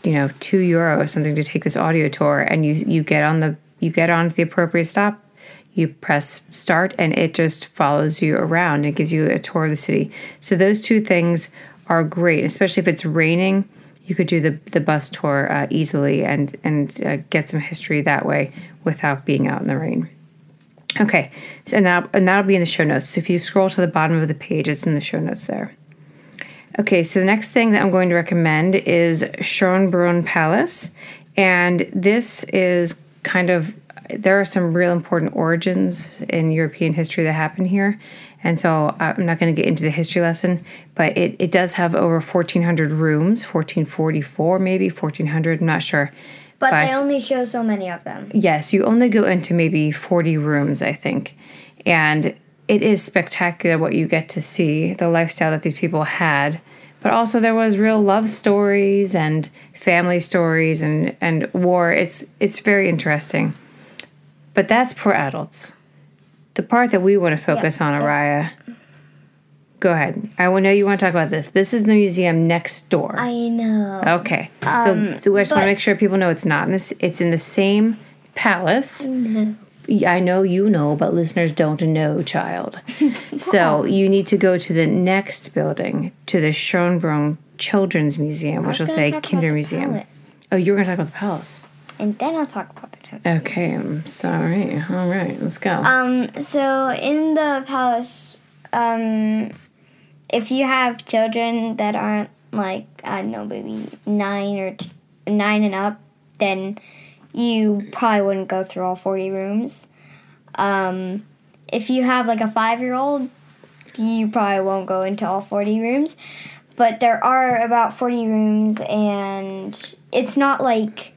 you 0.03 0.13
know, 0.13 0.31
two 0.41 0.59
euro 0.59 0.99
or 1.01 1.07
something 1.07 1.35
to 1.35 1.45
take 1.45 1.65
this 1.65 1.77
audio 1.77 2.09
tour. 2.09 2.41
And 2.41 2.65
you, 2.65 2.75
you 2.75 3.03
get 3.03 3.23
on 3.23 3.41
the, 3.41 3.57
you 3.81 3.91
get 3.91 4.11
on 4.11 4.31
to 4.31 4.35
the 4.35 4.43
appropriate 4.43 4.87
stop. 4.87 5.19
You 5.75 5.89
press 5.89 6.43
start 6.51 6.95
and 6.99 7.17
it 7.17 7.33
just 7.33 7.67
follows 7.67 8.21
you 8.21 8.37
around. 8.37 8.85
It 8.85 8.93
gives 8.93 9.13
you 9.13 9.27
a 9.27 9.39
tour 9.39 9.65
of 9.65 9.71
the 9.71 9.77
city. 9.77 10.11
So 10.39 10.55
those 10.55 10.83
two 10.83 11.01
things 11.01 11.51
are 11.87 12.05
great, 12.05 12.45
especially 12.45 12.83
if 12.83 12.89
it's 12.89 13.05
raining 13.05 13.69
you 14.05 14.15
could 14.15 14.27
do 14.27 14.41
the 14.41 14.51
the 14.71 14.81
bus 14.81 15.11
tour 15.11 15.51
uh, 15.51 15.67
easily 15.71 16.25
and 16.25 16.57
and 16.65 17.05
uh, 17.05 17.17
get 17.31 17.49
some 17.49 17.61
history 17.61 18.01
that 18.03 18.27
way 18.27 18.53
without 18.85 19.25
being 19.25 19.47
out 19.49 19.61
in 19.61 19.69
the 19.69 19.79
rain. 19.79 20.09
Okay, 21.01 21.31
so 21.65 21.77
and 21.77 21.87
that 21.87 22.09
and 22.13 22.29
that'll 22.29 22.45
be 22.45 22.55
in 22.55 22.61
the 22.61 22.67
show 22.67 22.85
notes. 22.85 23.11
So 23.11 23.19
if 23.19 23.31
you 23.31 23.39
scroll 23.39 23.71
to 23.71 23.81
the 23.81 23.87
bottom 23.87 24.19
of 24.19 24.29
the 24.29 24.35
page, 24.35 24.69
it's 24.69 24.87
in 24.87 24.95
the 24.95 25.01
show 25.01 25.21
notes 25.21 25.47
there. 25.47 25.75
Okay, 26.79 27.03
so 27.03 27.21
the 27.21 27.27
next 27.27 27.51
thing 27.51 27.73
that 27.73 27.83
I'm 27.83 27.91
going 27.91 28.09
to 28.09 28.15
recommend 28.15 28.75
is 28.75 29.23
Schönbrunn 29.23 30.25
Palace, 30.25 30.91
and 31.37 31.81
this 31.95 32.45
is 32.45 33.05
kind 33.23 33.51
of 33.51 33.75
there 34.11 34.39
are 34.41 34.45
some 34.45 34.75
real 34.75 34.93
important 34.93 35.35
origins 35.35 36.21
in 36.23 36.51
European 36.51 36.93
history 36.93 37.25
that 37.25 37.33
happen 37.33 37.65
here. 37.65 37.99
And 38.45 38.59
so 38.59 38.89
uh, 39.01 39.15
I'm 39.17 39.27
not 39.27 39.39
going 39.39 39.55
to 39.55 39.61
get 39.61 39.69
into 39.69 39.83
the 39.83 39.91
history 39.91 40.23
lesson, 40.23 40.65
but 40.95 41.17
it, 41.17 41.37
it 41.39 41.51
does 41.51 41.75
have 41.75 41.95
over 41.95 42.21
1,400 42.21 42.91
rooms, 42.91 43.45
1,444 43.45 44.59
maybe, 44.59 44.89
1,400, 44.89 45.61
I'm 45.61 45.67
not 45.67 45.83
sure. 45.83 46.13
But, 46.59 46.71
they 46.71 46.95
only 46.95 47.19
show 47.19 47.45
so 47.45 47.63
many 47.63 47.91
of 47.91 48.05
them. 48.05 48.31
Yes, 48.33 48.73
you 48.73 48.85
only 48.85 49.09
go 49.09 49.25
into 49.25 49.53
maybe 49.53 49.91
40 49.91 50.39
rooms, 50.39 50.81
I 50.81 50.93
think. 50.93 51.37
And 51.85 52.37
it 52.69 52.83
is 52.83 53.03
spectacular 53.03 53.79
what 53.79 53.95
you 53.95 54.07
get 54.07 54.29
to 54.31 54.41
see, 54.41 54.95
the 54.95 55.09
lifestyle 55.09 55.51
that 55.51 55.63
these 55.63 55.79
people 55.79 56.05
had. 56.05 56.61
But 57.01 57.13
also 57.13 57.41
there 57.41 57.55
was 57.55 57.79
real 57.79 58.01
love 58.01 58.29
stories 58.29 59.15
and 59.15 59.51
family 59.75 60.21
stories 60.21 60.83
and, 60.83 61.17
and 61.21 61.53
war. 61.53 61.91
It's 61.91 62.25
it's 62.39 62.61
very 62.61 62.89
interesting. 62.89 63.55
But 64.55 64.69
that's 64.69 64.93
for 64.93 65.13
adults. 65.13 65.73
The 66.55 66.63
part 66.63 66.91
that 66.91 67.03
we 67.03 67.17
want 67.17 67.39
to 67.39 67.43
focus 67.43 67.81
on, 67.81 67.99
Araya. 68.01 68.51
Go 69.81 69.93
ahead. 69.93 70.31
I 70.39 70.49
know 70.61 70.71
you 70.71 70.85
want 70.85 71.01
to 71.01 71.07
talk 71.07 71.13
about 71.13 71.31
this. 71.31 71.51
This 71.51 71.75
is 71.75 71.85
the 71.85 71.95
museum 71.95 72.47
next 72.47 72.89
door. 72.89 73.17
I 73.19 73.49
know. 73.49 74.01
Okay. 74.07 74.51
so, 74.63 74.69
um, 74.69 75.19
so 75.19 75.37
I 75.37 75.41
just 75.41 75.51
want 75.51 75.63
to 75.63 75.67
make 75.67 75.81
sure 75.81 75.97
people 75.97 76.19
know 76.19 76.31
it's 76.31 76.45
not 76.45 76.67
in 76.67 76.73
this. 76.73 76.93
It's 77.01 77.21
in 77.21 77.31
the 77.31 77.39
same 77.39 77.99
palace. 78.37 79.05
Yeah, 79.89 80.13
I 80.13 80.21
know 80.21 80.43
you 80.43 80.71
know, 80.71 80.95
but 80.95 81.13
listeners 81.15 81.51
don't 81.51 81.83
know, 81.83 82.23
child. 82.23 82.81
so 83.37 83.85
you 83.85 84.09
need 84.09 84.29
to 84.29 84.37
go 84.37 84.57
to 84.57 84.73
the 84.73 84.87
next 84.87 85.53
building, 85.55 86.13
to 86.27 86.41
the 86.41 86.51
Schönbrunn 86.51 87.39
Children's 87.59 88.19
Museum, 88.19 88.65
which 88.65 88.79
will 88.79 88.87
say 88.87 89.21
Kinder 89.21 89.53
Museum. 89.53 90.01
Oh, 90.53 90.57
you're 90.57 90.77
going 90.77 90.85
to 90.85 90.91
talk 90.91 91.01
about 91.01 91.13
the 91.13 91.19
palace. 91.19 91.65
And 91.99 92.17
then 92.19 92.37
I'll 92.37 92.47
talk 92.47 92.71
about. 92.71 92.92
Okay, 93.27 93.75
I'm 93.75 94.07
sorry. 94.07 94.83
All 94.91 95.09
right, 95.09 95.41
let's 95.41 95.59
go. 95.59 95.71
Um, 95.73 96.33
so 96.41 96.91
in 96.91 97.35
the 97.35 97.65
palace, 97.67 98.41
um, 98.73 99.53
if 100.29 100.51
you 100.51 100.65
have 100.65 101.05
children 101.05 101.77
that 101.77 101.95
aren't 101.95 102.31
like 102.53 102.87
I 103.05 103.23
don't 103.23 103.31
know, 103.31 103.45
maybe 103.45 103.89
nine 104.07 104.59
or 104.59 104.75
t- 104.75 104.91
nine 105.27 105.65
and 105.65 105.75
up, 105.75 106.01
then 106.39 106.79
you 107.33 107.89
probably 107.93 108.23
wouldn't 108.23 108.49
go 108.49 108.65
through 108.65 108.85
all 108.85 108.97
forty 108.97 109.31
rooms. 109.31 109.89
Um, 110.55 111.25
if 111.73 111.89
you 111.89 112.03
have 112.03 112.27
like 112.27 112.41
a 112.41 112.49
five-year-old, 112.49 113.31
you 113.97 114.29
probably 114.29 114.65
won't 114.65 114.87
go 114.87 115.03
into 115.03 115.27
all 115.27 115.41
forty 115.41 115.81
rooms. 115.81 116.17
But 116.77 117.01
there 117.01 117.23
are 117.25 117.61
about 117.65 117.95
forty 117.95 118.27
rooms, 118.27 118.81
and 118.89 119.97
it's 120.11 120.37
not 120.37 120.63
like 120.63 121.15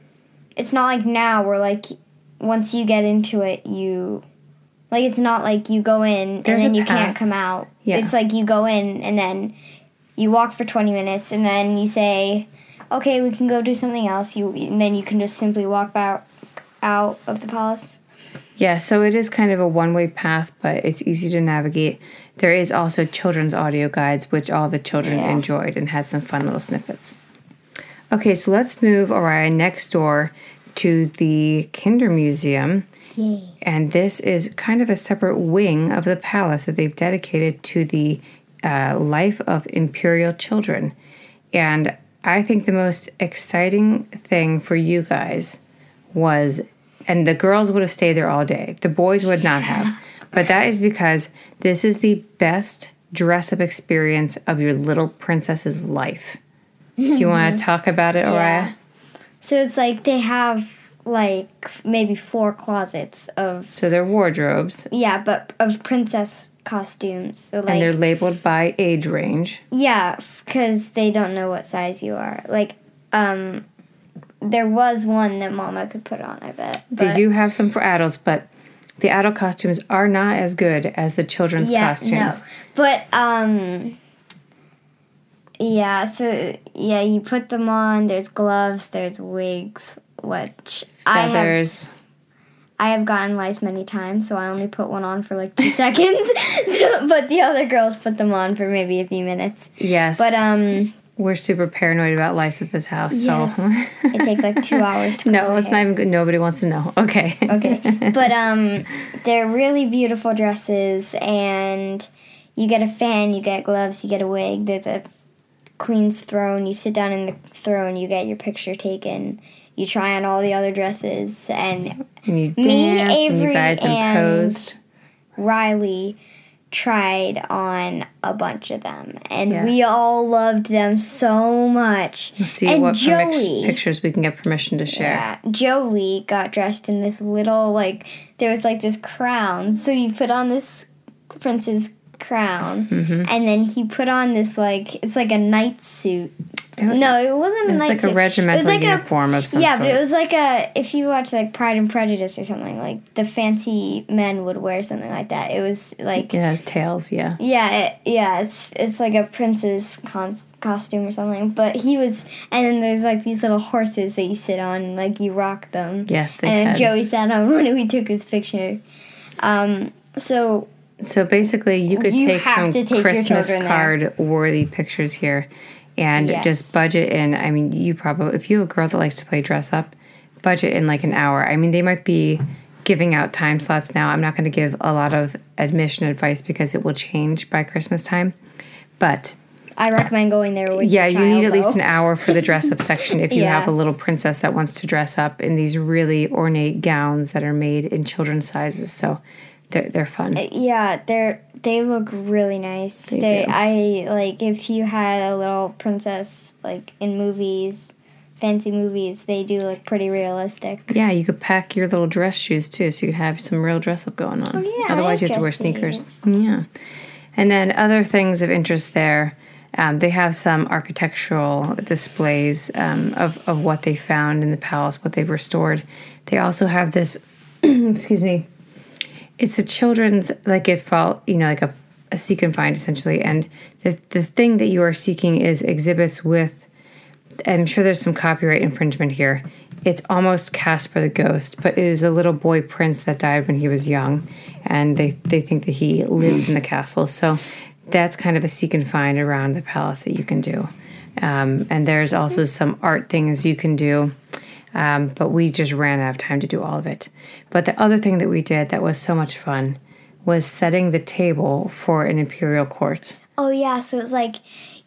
it's 0.56 0.72
not 0.72 0.86
like 0.86 1.04
now 1.06 1.42
where 1.46 1.58
like 1.58 1.86
once 2.40 2.74
you 2.74 2.84
get 2.84 3.04
into 3.04 3.42
it, 3.42 3.66
you 3.66 4.22
like 4.90 5.04
it's 5.04 5.18
not 5.18 5.42
like 5.42 5.68
you 5.68 5.82
go 5.82 6.02
in 6.02 6.42
There's 6.42 6.62
and 6.62 6.68
then 6.68 6.74
you 6.74 6.84
can't 6.84 7.16
come 7.16 7.32
out. 7.32 7.68
Yeah. 7.82 7.98
It's 7.98 8.12
like 8.12 8.32
you 8.32 8.44
go 8.44 8.64
in 8.64 9.02
and 9.02 9.18
then 9.18 9.54
you 10.16 10.30
walk 10.30 10.52
for 10.52 10.64
20 10.64 10.92
minutes 10.92 11.30
and 11.32 11.44
then 11.44 11.76
you 11.76 11.86
say, 11.86 12.48
"Okay, 12.90 13.20
we 13.20 13.30
can 13.30 13.46
go 13.46 13.62
do 13.62 13.74
something 13.74 14.06
else." 14.08 14.34
You 14.36 14.50
and 14.52 14.80
then 14.80 14.94
you 14.94 15.02
can 15.02 15.20
just 15.20 15.36
simply 15.36 15.66
walk 15.66 15.92
back 15.92 16.26
out 16.82 17.18
of 17.26 17.40
the 17.40 17.46
palace. 17.46 17.98
Yeah, 18.56 18.78
so 18.78 19.02
it 19.02 19.14
is 19.14 19.28
kind 19.28 19.50
of 19.50 19.60
a 19.60 19.68
one 19.68 19.92
way 19.92 20.08
path, 20.08 20.52
but 20.62 20.84
it's 20.84 21.02
easy 21.02 21.28
to 21.30 21.40
navigate. 21.40 22.00
there 22.38 22.52
is 22.52 22.70
also 22.70 23.06
children's 23.06 23.54
audio 23.54 23.88
guides, 23.88 24.30
which 24.30 24.50
all 24.50 24.68
the 24.68 24.78
children 24.78 25.18
Yeah. 25.18 25.30
enjoyed 25.30 25.74
and 25.74 25.88
had 25.88 26.04
some 26.04 26.20
fun 26.20 26.44
little 26.44 26.60
snippets. 26.60 27.16
Okay, 28.12 28.34
so 28.34 28.50
let's 28.50 28.80
move 28.82 29.10
Orion 29.10 29.56
next 29.56 29.90
door 29.90 30.32
to 30.76 31.06
the 31.06 31.68
Kinder 31.72 32.08
Museum. 32.08 32.86
Yay. 33.16 33.42
And 33.62 33.92
this 33.92 34.20
is 34.20 34.54
kind 34.54 34.80
of 34.80 34.90
a 34.90 34.96
separate 34.96 35.38
wing 35.38 35.90
of 35.90 36.04
the 36.04 36.16
palace 36.16 36.64
that 36.66 36.76
they've 36.76 36.94
dedicated 36.94 37.62
to 37.64 37.84
the 37.84 38.20
uh, 38.62 38.98
life 38.98 39.40
of 39.42 39.66
imperial 39.70 40.32
children. 40.32 40.94
And 41.52 41.96
I 42.22 42.42
think 42.42 42.64
the 42.64 42.72
most 42.72 43.08
exciting 43.18 44.04
thing 44.04 44.60
for 44.60 44.76
you 44.76 45.02
guys 45.02 45.60
was, 46.14 46.60
and 47.08 47.26
the 47.26 47.34
girls 47.34 47.72
would 47.72 47.82
have 47.82 47.90
stayed 47.90 48.14
there 48.14 48.28
all 48.28 48.44
day, 48.44 48.76
the 48.82 48.88
boys 48.88 49.24
would 49.24 49.42
not 49.42 49.62
have. 49.62 49.98
But 50.30 50.48
that 50.48 50.66
is 50.66 50.80
because 50.80 51.30
this 51.60 51.84
is 51.84 52.00
the 52.00 52.16
best 52.38 52.90
dress 53.12 53.52
up 53.52 53.60
experience 53.60 54.36
of 54.46 54.60
your 54.60 54.74
little 54.74 55.08
princess's 55.08 55.88
life. 55.88 56.36
Do 56.96 57.16
you 57.16 57.28
want 57.28 57.58
to 57.58 57.62
talk 57.62 57.86
about 57.86 58.16
it? 58.16 58.24
Yeah. 58.24 58.72
So 59.40 59.62
it's 59.62 59.76
like 59.76 60.04
they 60.04 60.18
have 60.18 60.92
like 61.04 61.70
maybe 61.84 62.14
four 62.14 62.52
closets 62.52 63.28
of 63.28 63.68
So 63.70 63.88
they're 63.88 64.04
wardrobes, 64.04 64.88
yeah, 64.90 65.22
but 65.22 65.52
of 65.60 65.82
princess 65.82 66.50
costumes. 66.64 67.38
So 67.38 67.60
and 67.60 67.80
they're 67.80 67.92
labeled 67.92 68.42
by 68.42 68.74
age 68.78 69.06
range. 69.06 69.62
yeah, 69.70 70.18
because 70.44 70.90
they 70.90 71.10
don't 71.10 71.34
know 71.34 71.48
what 71.48 71.64
size 71.64 72.02
you 72.02 72.14
are. 72.16 72.44
Like 72.48 72.74
um, 73.12 73.64
there 74.40 74.68
was 74.68 75.06
one 75.06 75.38
that 75.38 75.52
Mama 75.52 75.86
could 75.86 76.04
put 76.04 76.20
on. 76.20 76.38
I 76.42 76.52
bet. 76.52 76.84
They 76.90 77.14
do 77.14 77.30
have 77.30 77.54
some 77.54 77.70
for 77.70 77.82
adults, 77.82 78.16
but 78.16 78.48
the 78.98 79.10
adult 79.10 79.36
costumes 79.36 79.80
are 79.88 80.08
not 80.08 80.36
as 80.36 80.54
good 80.54 80.86
as 80.86 81.16
the 81.16 81.24
children's 81.24 81.70
yeah, 81.70 81.88
costumes. 81.88 82.40
No. 82.40 82.46
But 82.74 83.04
um 83.12 83.98
yeah, 85.58 86.06
so 86.06 86.56
yeah, 86.74 87.00
you 87.02 87.20
put 87.20 87.48
them 87.48 87.68
on, 87.68 88.06
there's 88.06 88.28
gloves, 88.28 88.90
there's 88.90 89.20
wigs, 89.20 89.98
which 90.22 90.84
I 91.06 91.22
have 91.22 91.30
Feathers. 91.32 91.88
I 92.78 92.90
have 92.90 93.06
gotten 93.06 93.36
lice 93.36 93.62
many 93.62 93.84
times, 93.86 94.28
so 94.28 94.36
I 94.36 94.48
only 94.48 94.66
put 94.68 94.90
one 94.90 95.02
on 95.02 95.22
for 95.22 95.34
like 95.34 95.56
two 95.56 95.70
seconds. 95.72 96.30
So, 96.66 97.06
but 97.06 97.28
the 97.28 97.40
other 97.42 97.64
girls 97.66 97.96
put 97.96 98.18
them 98.18 98.32
on 98.34 98.54
for 98.56 98.68
maybe 98.68 99.00
a 99.00 99.06
few 99.06 99.24
minutes. 99.24 99.70
Yes. 99.78 100.18
But 100.18 100.34
um 100.34 100.92
we're 101.16 101.34
super 101.36 101.66
paranoid 101.66 102.12
about 102.12 102.34
lice 102.36 102.60
at 102.60 102.70
this 102.70 102.86
house, 102.88 103.14
yes, 103.14 103.56
so 103.56 103.62
it 104.08 104.18
takes 104.24 104.42
like 104.42 104.62
two 104.62 104.76
hours 104.76 105.16
to 105.18 105.30
no, 105.30 105.56
it's 105.56 105.68
hair. 105.68 105.78
not 105.78 105.82
even 105.82 105.94
good. 105.94 106.08
Nobody 106.08 106.38
wants 106.38 106.60
to 106.60 106.66
know. 106.66 106.92
Okay. 106.98 107.36
okay 107.42 108.10
but 108.12 108.30
um 108.32 108.84
they're 109.24 109.46
really 109.48 109.86
beautiful 109.86 110.34
dresses 110.34 111.14
and 111.20 112.06
you 112.56 112.68
get 112.68 112.82
a 112.82 112.88
fan 112.88 113.32
you 113.32 113.40
get 113.40 113.64
gloves 113.64 114.02
you 114.04 114.10
get 114.10 114.20
a 114.20 114.26
wig 114.26 114.66
there's 114.66 114.86
a 114.86 115.02
queen's 115.78 116.22
throne 116.22 116.66
you 116.66 116.72
sit 116.74 116.94
down 116.94 117.12
in 117.12 117.26
the 117.26 117.32
throne 117.50 117.96
you 117.96 118.08
get 118.08 118.26
your 118.26 118.36
picture 118.36 118.74
taken 118.74 119.40
you 119.74 119.86
try 119.86 120.16
on 120.16 120.24
all 120.24 120.40
the 120.40 120.54
other 120.54 120.72
dresses 120.72 121.48
and 121.50 122.06
and 122.26 122.40
you 122.40 122.54
Me, 122.56 122.98
and 122.98 123.10
Avery, 123.10 123.52
guys 123.52 123.82
and- 123.84 123.92
imposed. 123.92 124.76
riley 125.36 126.16
tried 126.72 127.38
on 127.48 128.04
a 128.24 128.34
bunch 128.34 128.70
of 128.70 128.82
them 128.82 129.18
and 129.30 129.64
we 129.64 129.82
all 129.82 130.28
loved 130.28 130.66
them 130.66 130.98
so 130.98 131.68
much 131.68 132.32
Let's 132.38 132.52
see 132.52 132.66
and 132.66 132.82
what 132.82 132.94
Joey- 132.96 133.64
pictures 133.64 134.02
we 134.02 134.10
can 134.12 134.22
get 134.22 134.36
permission 134.36 134.76
to 134.78 134.84
share. 134.86 135.12
Yeah, 135.44 135.50
Joey 135.50 136.24
got 136.26 136.52
dressed 136.52 136.88
in 136.88 137.00
this 137.02 137.20
little 137.20 137.72
like 137.72 138.06
there 138.38 138.50
was 138.50 138.64
like 138.64 138.80
this 138.82 138.96
crown. 138.96 139.76
So 139.76 139.90
you 139.92 140.12
put 140.12 140.30
on 140.30 140.48
this 140.48 140.86
prince's 141.40 141.90
crown, 142.18 142.86
Mm-hmm. 142.86 143.24
and 143.28 143.46
then 143.48 143.64
he 143.64 143.84
put 143.84 144.08
on 144.08 144.34
this 144.34 144.56
like 144.58 145.02
it's 145.04 145.16
like 145.16 145.30
a 145.32 145.38
night 145.38 145.82
suit. 145.82 146.32
No, 146.78 147.18
it 147.18 147.34
wasn't 147.34 147.70
a 147.70 147.72
It's 147.72 147.78
night 147.80 147.88
like 147.88 148.00
suit. 148.02 148.10
a 148.10 148.14
regimental 148.14 148.60
it 148.60 148.64
was 148.64 148.66
like 148.66 148.82
uniform 148.82 149.32
of 149.32 149.44
a, 149.44 149.46
some 149.46 149.62
yeah, 149.62 149.78
sort. 149.78 149.88
but 149.88 149.96
it 149.96 149.98
was 149.98 150.10
like 150.10 150.34
a 150.34 150.70
if 150.74 150.92
you 150.92 151.06
watch 151.06 151.32
like 151.32 151.54
Pride 151.54 151.78
and 151.78 151.88
Prejudice 151.90 152.38
or 152.38 152.44
something 152.44 152.76
like 152.78 153.14
the 153.14 153.24
fancy 153.24 154.04
men 154.10 154.44
would 154.44 154.58
wear 154.58 154.82
something 154.82 155.08
like 155.08 155.30
that. 155.30 155.52
It 155.52 155.62
was 155.62 155.94
like 155.98 156.34
it 156.34 156.40
has 156.42 156.60
tails, 156.66 157.10
yeah. 157.10 157.36
yeah, 157.40 157.70
it, 157.78 157.98
yeah, 158.04 158.40
it's 158.40 158.70
it's 158.76 159.00
like 159.00 159.14
a 159.14 159.24
prince's 159.24 159.96
con- 160.04 160.36
costume 160.60 161.06
or 161.06 161.12
something. 161.12 161.48
But 161.48 161.76
he 161.76 161.96
was, 161.96 162.26
and 162.50 162.66
then 162.66 162.80
there's 162.82 163.00
like 163.02 163.24
these 163.24 163.40
little 163.40 163.58
horses 163.58 164.14
that 164.16 164.24
you 164.24 164.34
sit 164.34 164.58
on, 164.60 164.82
and 164.82 164.96
like 164.96 165.18
you 165.18 165.32
rock 165.32 165.70
them. 165.70 166.04
Yes, 166.10 166.34
they 166.36 166.48
and 166.48 166.68
had. 166.70 166.76
Joey 166.78 167.04
sat 167.04 167.30
on 167.30 167.50
one, 167.52 167.66
and 167.66 167.74
we 167.74 167.88
took 167.88 168.06
his 168.08 168.22
picture. 168.22 168.78
Um, 169.40 169.94
so 170.18 170.68
So 171.00 171.24
basically, 171.24 171.76
you 171.76 171.98
could 171.98 172.14
You 172.14 172.26
take 172.26 172.42
some 172.42 172.72
take 172.72 172.88
Christmas 172.88 173.26
children 173.26 173.60
there. 173.60 173.68
card 173.68 174.18
worthy 174.18 174.64
pictures 174.66 175.12
here 175.12 175.46
and 175.98 176.28
Yes. 176.28 176.44
just 176.44 176.72
budget 176.72 177.10
in. 177.12 177.34
I 177.34 177.50
mean, 177.50 177.72
you 177.72 177.94
probably, 177.94 178.34
if 178.34 178.48
you 178.50 178.60
have 178.60 178.70
a 178.70 178.72
girl 178.74 178.88
that 178.88 178.96
likes 178.96 179.16
to 179.16 179.26
play 179.26 179.42
dress 179.42 179.72
up, 179.72 179.94
budget 180.42 180.72
in 180.72 180.86
like 180.86 181.04
an 181.04 181.12
hour. 181.12 181.46
I 181.46 181.56
mean, 181.56 181.70
they 181.70 181.82
might 181.82 182.04
be 182.04 182.40
giving 182.84 183.14
out 183.14 183.32
time 183.32 183.58
slots 183.60 183.94
now. 183.94 184.08
I'm 184.10 184.20
not 184.20 184.34
going 184.36 184.44
to 184.44 184.50
give 184.50 184.76
a 184.80 184.92
lot 184.92 185.12
of 185.12 185.36
admission 185.58 186.06
advice 186.06 186.40
because 186.40 186.74
it 186.74 186.84
will 186.84 186.94
change 186.94 187.50
by 187.50 187.62
Christmas 187.64 188.04
time. 188.04 188.32
But 188.98 189.34
I 189.76 189.90
recommend 189.90 190.30
going 190.30 190.54
there 190.54 190.68
with 190.74 190.88
yeah, 190.88 191.06
you 191.06 191.26
need 191.26 191.44
at 191.44 191.52
least 191.52 191.74
an 191.74 191.80
hour 191.82 192.16
for 192.16 192.32
the 192.32 192.40
dress 192.40 192.70
up 192.72 192.80
section 192.80 193.20
if 193.20 193.32
you 193.32 193.42
Yeah. 193.42 193.58
have 193.58 193.68
a 193.68 193.72
little 193.72 193.92
princess 193.92 194.38
that 194.38 194.54
wants 194.54 194.72
to 194.80 194.86
dress 194.86 195.18
up 195.18 195.42
in 195.42 195.56
these 195.56 195.76
really 195.76 196.30
ornate 196.30 196.80
gowns 196.80 197.32
that 197.32 197.42
are 197.42 197.52
made 197.52 197.84
in 197.86 198.04
children's 198.04 198.48
sizes. 198.48 198.90
So 198.92 199.20
they're, 199.70 199.88
they're 199.88 200.06
fun. 200.06 200.36
Yeah, 200.52 201.02
they're 201.06 201.42
they 201.62 201.82
look 201.82 202.10
really 202.12 202.58
nice. 202.58 203.06
They, 203.06 203.18
do. 203.18 203.44
I 203.48 204.06
like 204.08 204.42
if 204.42 204.70
you 204.70 204.84
had 204.84 205.32
a 205.32 205.36
little 205.36 205.74
princess 205.78 206.54
like 206.62 206.92
in 207.00 207.18
movies, 207.18 207.92
fancy 208.34 208.70
movies, 208.70 209.24
they 209.24 209.42
do 209.42 209.58
look 209.58 209.84
pretty 209.84 210.08
realistic. 210.08 210.80
Yeah, 210.92 211.10
you 211.10 211.24
could 211.24 211.40
pack 211.40 211.74
your 211.74 211.88
little 211.88 212.06
dress 212.06 212.36
shoes 212.36 212.68
too, 212.68 212.90
so 212.90 213.06
you 213.06 213.12
could 213.12 213.18
have 213.18 213.40
some 213.40 213.62
real 213.62 213.80
dress 213.80 214.06
up 214.06 214.16
going 214.16 214.42
on. 214.42 214.56
Oh, 214.56 214.60
yeah, 214.60 214.92
Otherwise, 214.92 215.22
you 215.22 215.28
have 215.28 215.38
to 215.38 215.42
wear 215.42 215.52
sneakers. 215.52 216.24
Yeah. 216.24 216.64
And 217.36 217.50
then 217.50 217.72
other 217.72 218.04
things 218.04 218.42
of 218.42 218.50
interest 218.50 218.94
there, 218.94 219.36
um, 219.76 219.98
they 219.98 220.10
have 220.10 220.34
some 220.34 220.66
architectural 220.68 221.74
displays 221.74 222.70
um, 222.74 223.12
of, 223.14 223.46
of 223.48 223.62
what 223.62 223.82
they 223.82 223.96
found 223.96 224.42
in 224.42 224.50
the 224.50 224.56
palace, 224.56 225.02
what 225.02 225.14
they've 225.14 225.28
restored. 225.28 225.82
They 226.26 226.38
also 226.38 226.66
have 226.66 226.92
this, 226.92 227.18
excuse 227.62 228.22
me, 228.22 228.46
it's 229.38 229.58
a 229.58 229.64
children's, 229.64 230.32
like 230.46 230.68
it 230.68 230.80
fall, 230.80 231.22
you 231.26 231.36
know, 231.36 231.46
like 231.46 231.62
a, 231.62 231.74
a 232.12 232.18
seek 232.18 232.42
and 232.42 232.54
find 232.54 232.76
essentially. 232.76 233.22
And 233.22 233.48
the, 233.82 234.00
the 234.10 234.22
thing 234.22 234.56
that 234.58 234.66
you 234.66 234.82
are 234.82 234.92
seeking 234.92 235.40
is 235.40 235.62
exhibits 235.62 236.24
with 236.24 236.66
I'm 237.46 237.66
sure 237.66 237.84
there's 237.84 238.00
some 238.00 238.14
copyright 238.14 238.62
infringement 238.62 239.12
here. 239.12 239.44
It's 239.84 240.02
almost 240.08 240.52
Casper 240.52 241.00
the 241.00 241.08
Ghost, 241.08 241.60
but 241.62 241.78
it 241.78 241.84
is 241.84 242.02
a 242.02 242.10
little 242.10 242.32
boy 242.32 242.62
prince 242.62 243.04
that 243.04 243.18
died 243.18 243.46
when 243.46 243.56
he 243.56 243.68
was 243.68 243.88
young, 243.88 244.26
and 244.64 244.96
they, 244.96 245.10
they 245.24 245.40
think 245.40 245.66
that 245.66 245.72
he 245.72 246.04
lives 246.04 246.48
in 246.48 246.54
the 246.54 246.60
castle. 246.60 247.06
So 247.06 247.38
that's 247.88 248.16
kind 248.16 248.36
of 248.36 248.44
a 248.44 248.48
seek 248.48 248.74
and 248.74 248.86
find 248.86 249.18
around 249.18 249.52
the 249.52 249.62
palace 249.62 250.04
that 250.04 250.14
you 250.14 250.24
can 250.24 250.40
do. 250.40 250.68
Um, 251.22 251.66
and 251.70 251.86
there's 251.86 252.12
also 252.12 252.44
some 252.44 252.78
art 252.82 253.08
things 253.08 253.46
you 253.46 253.56
can 253.56 253.76
do, 253.76 254.12
um, 254.76 255.08
but 255.08 255.30
we 255.30 255.50
just 255.50 255.72
ran 255.72 256.00
out 256.00 256.10
of 256.10 256.18
time 256.18 256.38
to 256.38 256.46
do 256.46 256.62
all 256.62 256.78
of 256.78 256.86
it. 256.86 257.08
But 257.48 257.64
the 257.64 257.80
other 257.80 257.96
thing 257.96 258.18
that 258.18 258.28
we 258.28 258.42
did 258.42 258.68
that 258.68 258.82
was 258.82 258.98
so 258.98 259.14
much 259.14 259.38
fun 259.38 259.78
was 260.26 260.44
setting 260.44 260.90
the 260.90 261.00
table 261.00 261.68
for 261.68 262.04
an 262.04 262.18
imperial 262.18 262.66
court. 262.66 263.16
Oh 263.38 263.50
yeah, 263.50 263.80
so 263.80 263.98
it's 263.98 264.12
like, 264.12 264.36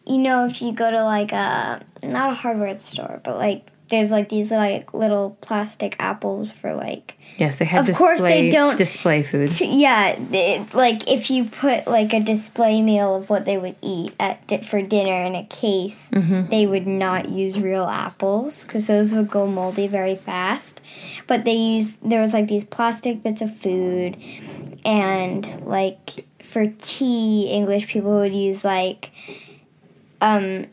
you 0.06 0.18
know, 0.18 0.46
if 0.46 0.62
you 0.62 0.72
go 0.72 0.90
to 0.90 1.02
like 1.02 1.32
a 1.32 1.84
not 2.04 2.30
a 2.30 2.34
hardware 2.34 2.78
store, 2.78 3.20
but 3.24 3.36
like 3.36 3.66
there's 3.90 4.10
like 4.10 4.28
these 4.28 4.50
like 4.50 4.94
little 4.94 5.36
plastic 5.40 5.94
apples 5.98 6.52
for 6.52 6.72
like 6.74 7.16
Yes, 7.36 7.58
they 7.58 7.64
have 7.64 7.80
Of 7.82 7.86
display, 7.86 8.06
course 8.06 8.20
they 8.20 8.50
don't- 8.50 8.76
display 8.76 9.22
food. 9.22 9.50
yeah, 9.60 10.16
it, 10.32 10.74
like 10.74 11.08
if 11.08 11.30
you 11.30 11.44
put 11.44 11.86
like 11.86 12.12
a 12.12 12.20
display 12.20 12.82
meal 12.82 13.14
of 13.16 13.30
what 13.30 13.44
they 13.46 13.56
would 13.56 13.76
eat 13.82 14.12
at 14.20 14.46
di- 14.46 14.58
for 14.62 14.82
dinner 14.82 15.22
in 15.24 15.34
a 15.34 15.44
case, 15.46 16.10
they 16.12 16.66
would 16.66 16.86
not 16.86 17.28
use 17.28 17.58
real 17.58 17.84
apples 17.86 18.64
because 18.64 18.86
those 18.88 19.12
would 19.14 19.30
go 19.30 19.46
moldy 19.46 19.86
very 19.86 20.14
fast. 20.16 20.80
But 21.26 21.44
they 21.44 21.54
use 21.54 21.94
there 21.96 22.20
was 22.20 22.32
like 22.34 22.48
these 22.48 22.64
plastic 22.64 23.22
bits 23.22 23.40
of 23.42 23.56
food, 23.56 24.16
and 24.84 25.46
like 25.64 26.26
for 26.42 26.66
tea, 26.78 27.48
English 27.50 27.86
people 27.88 28.16
would 28.16 28.34
use 28.34 28.64
like 28.64 29.12
um 30.20 30.66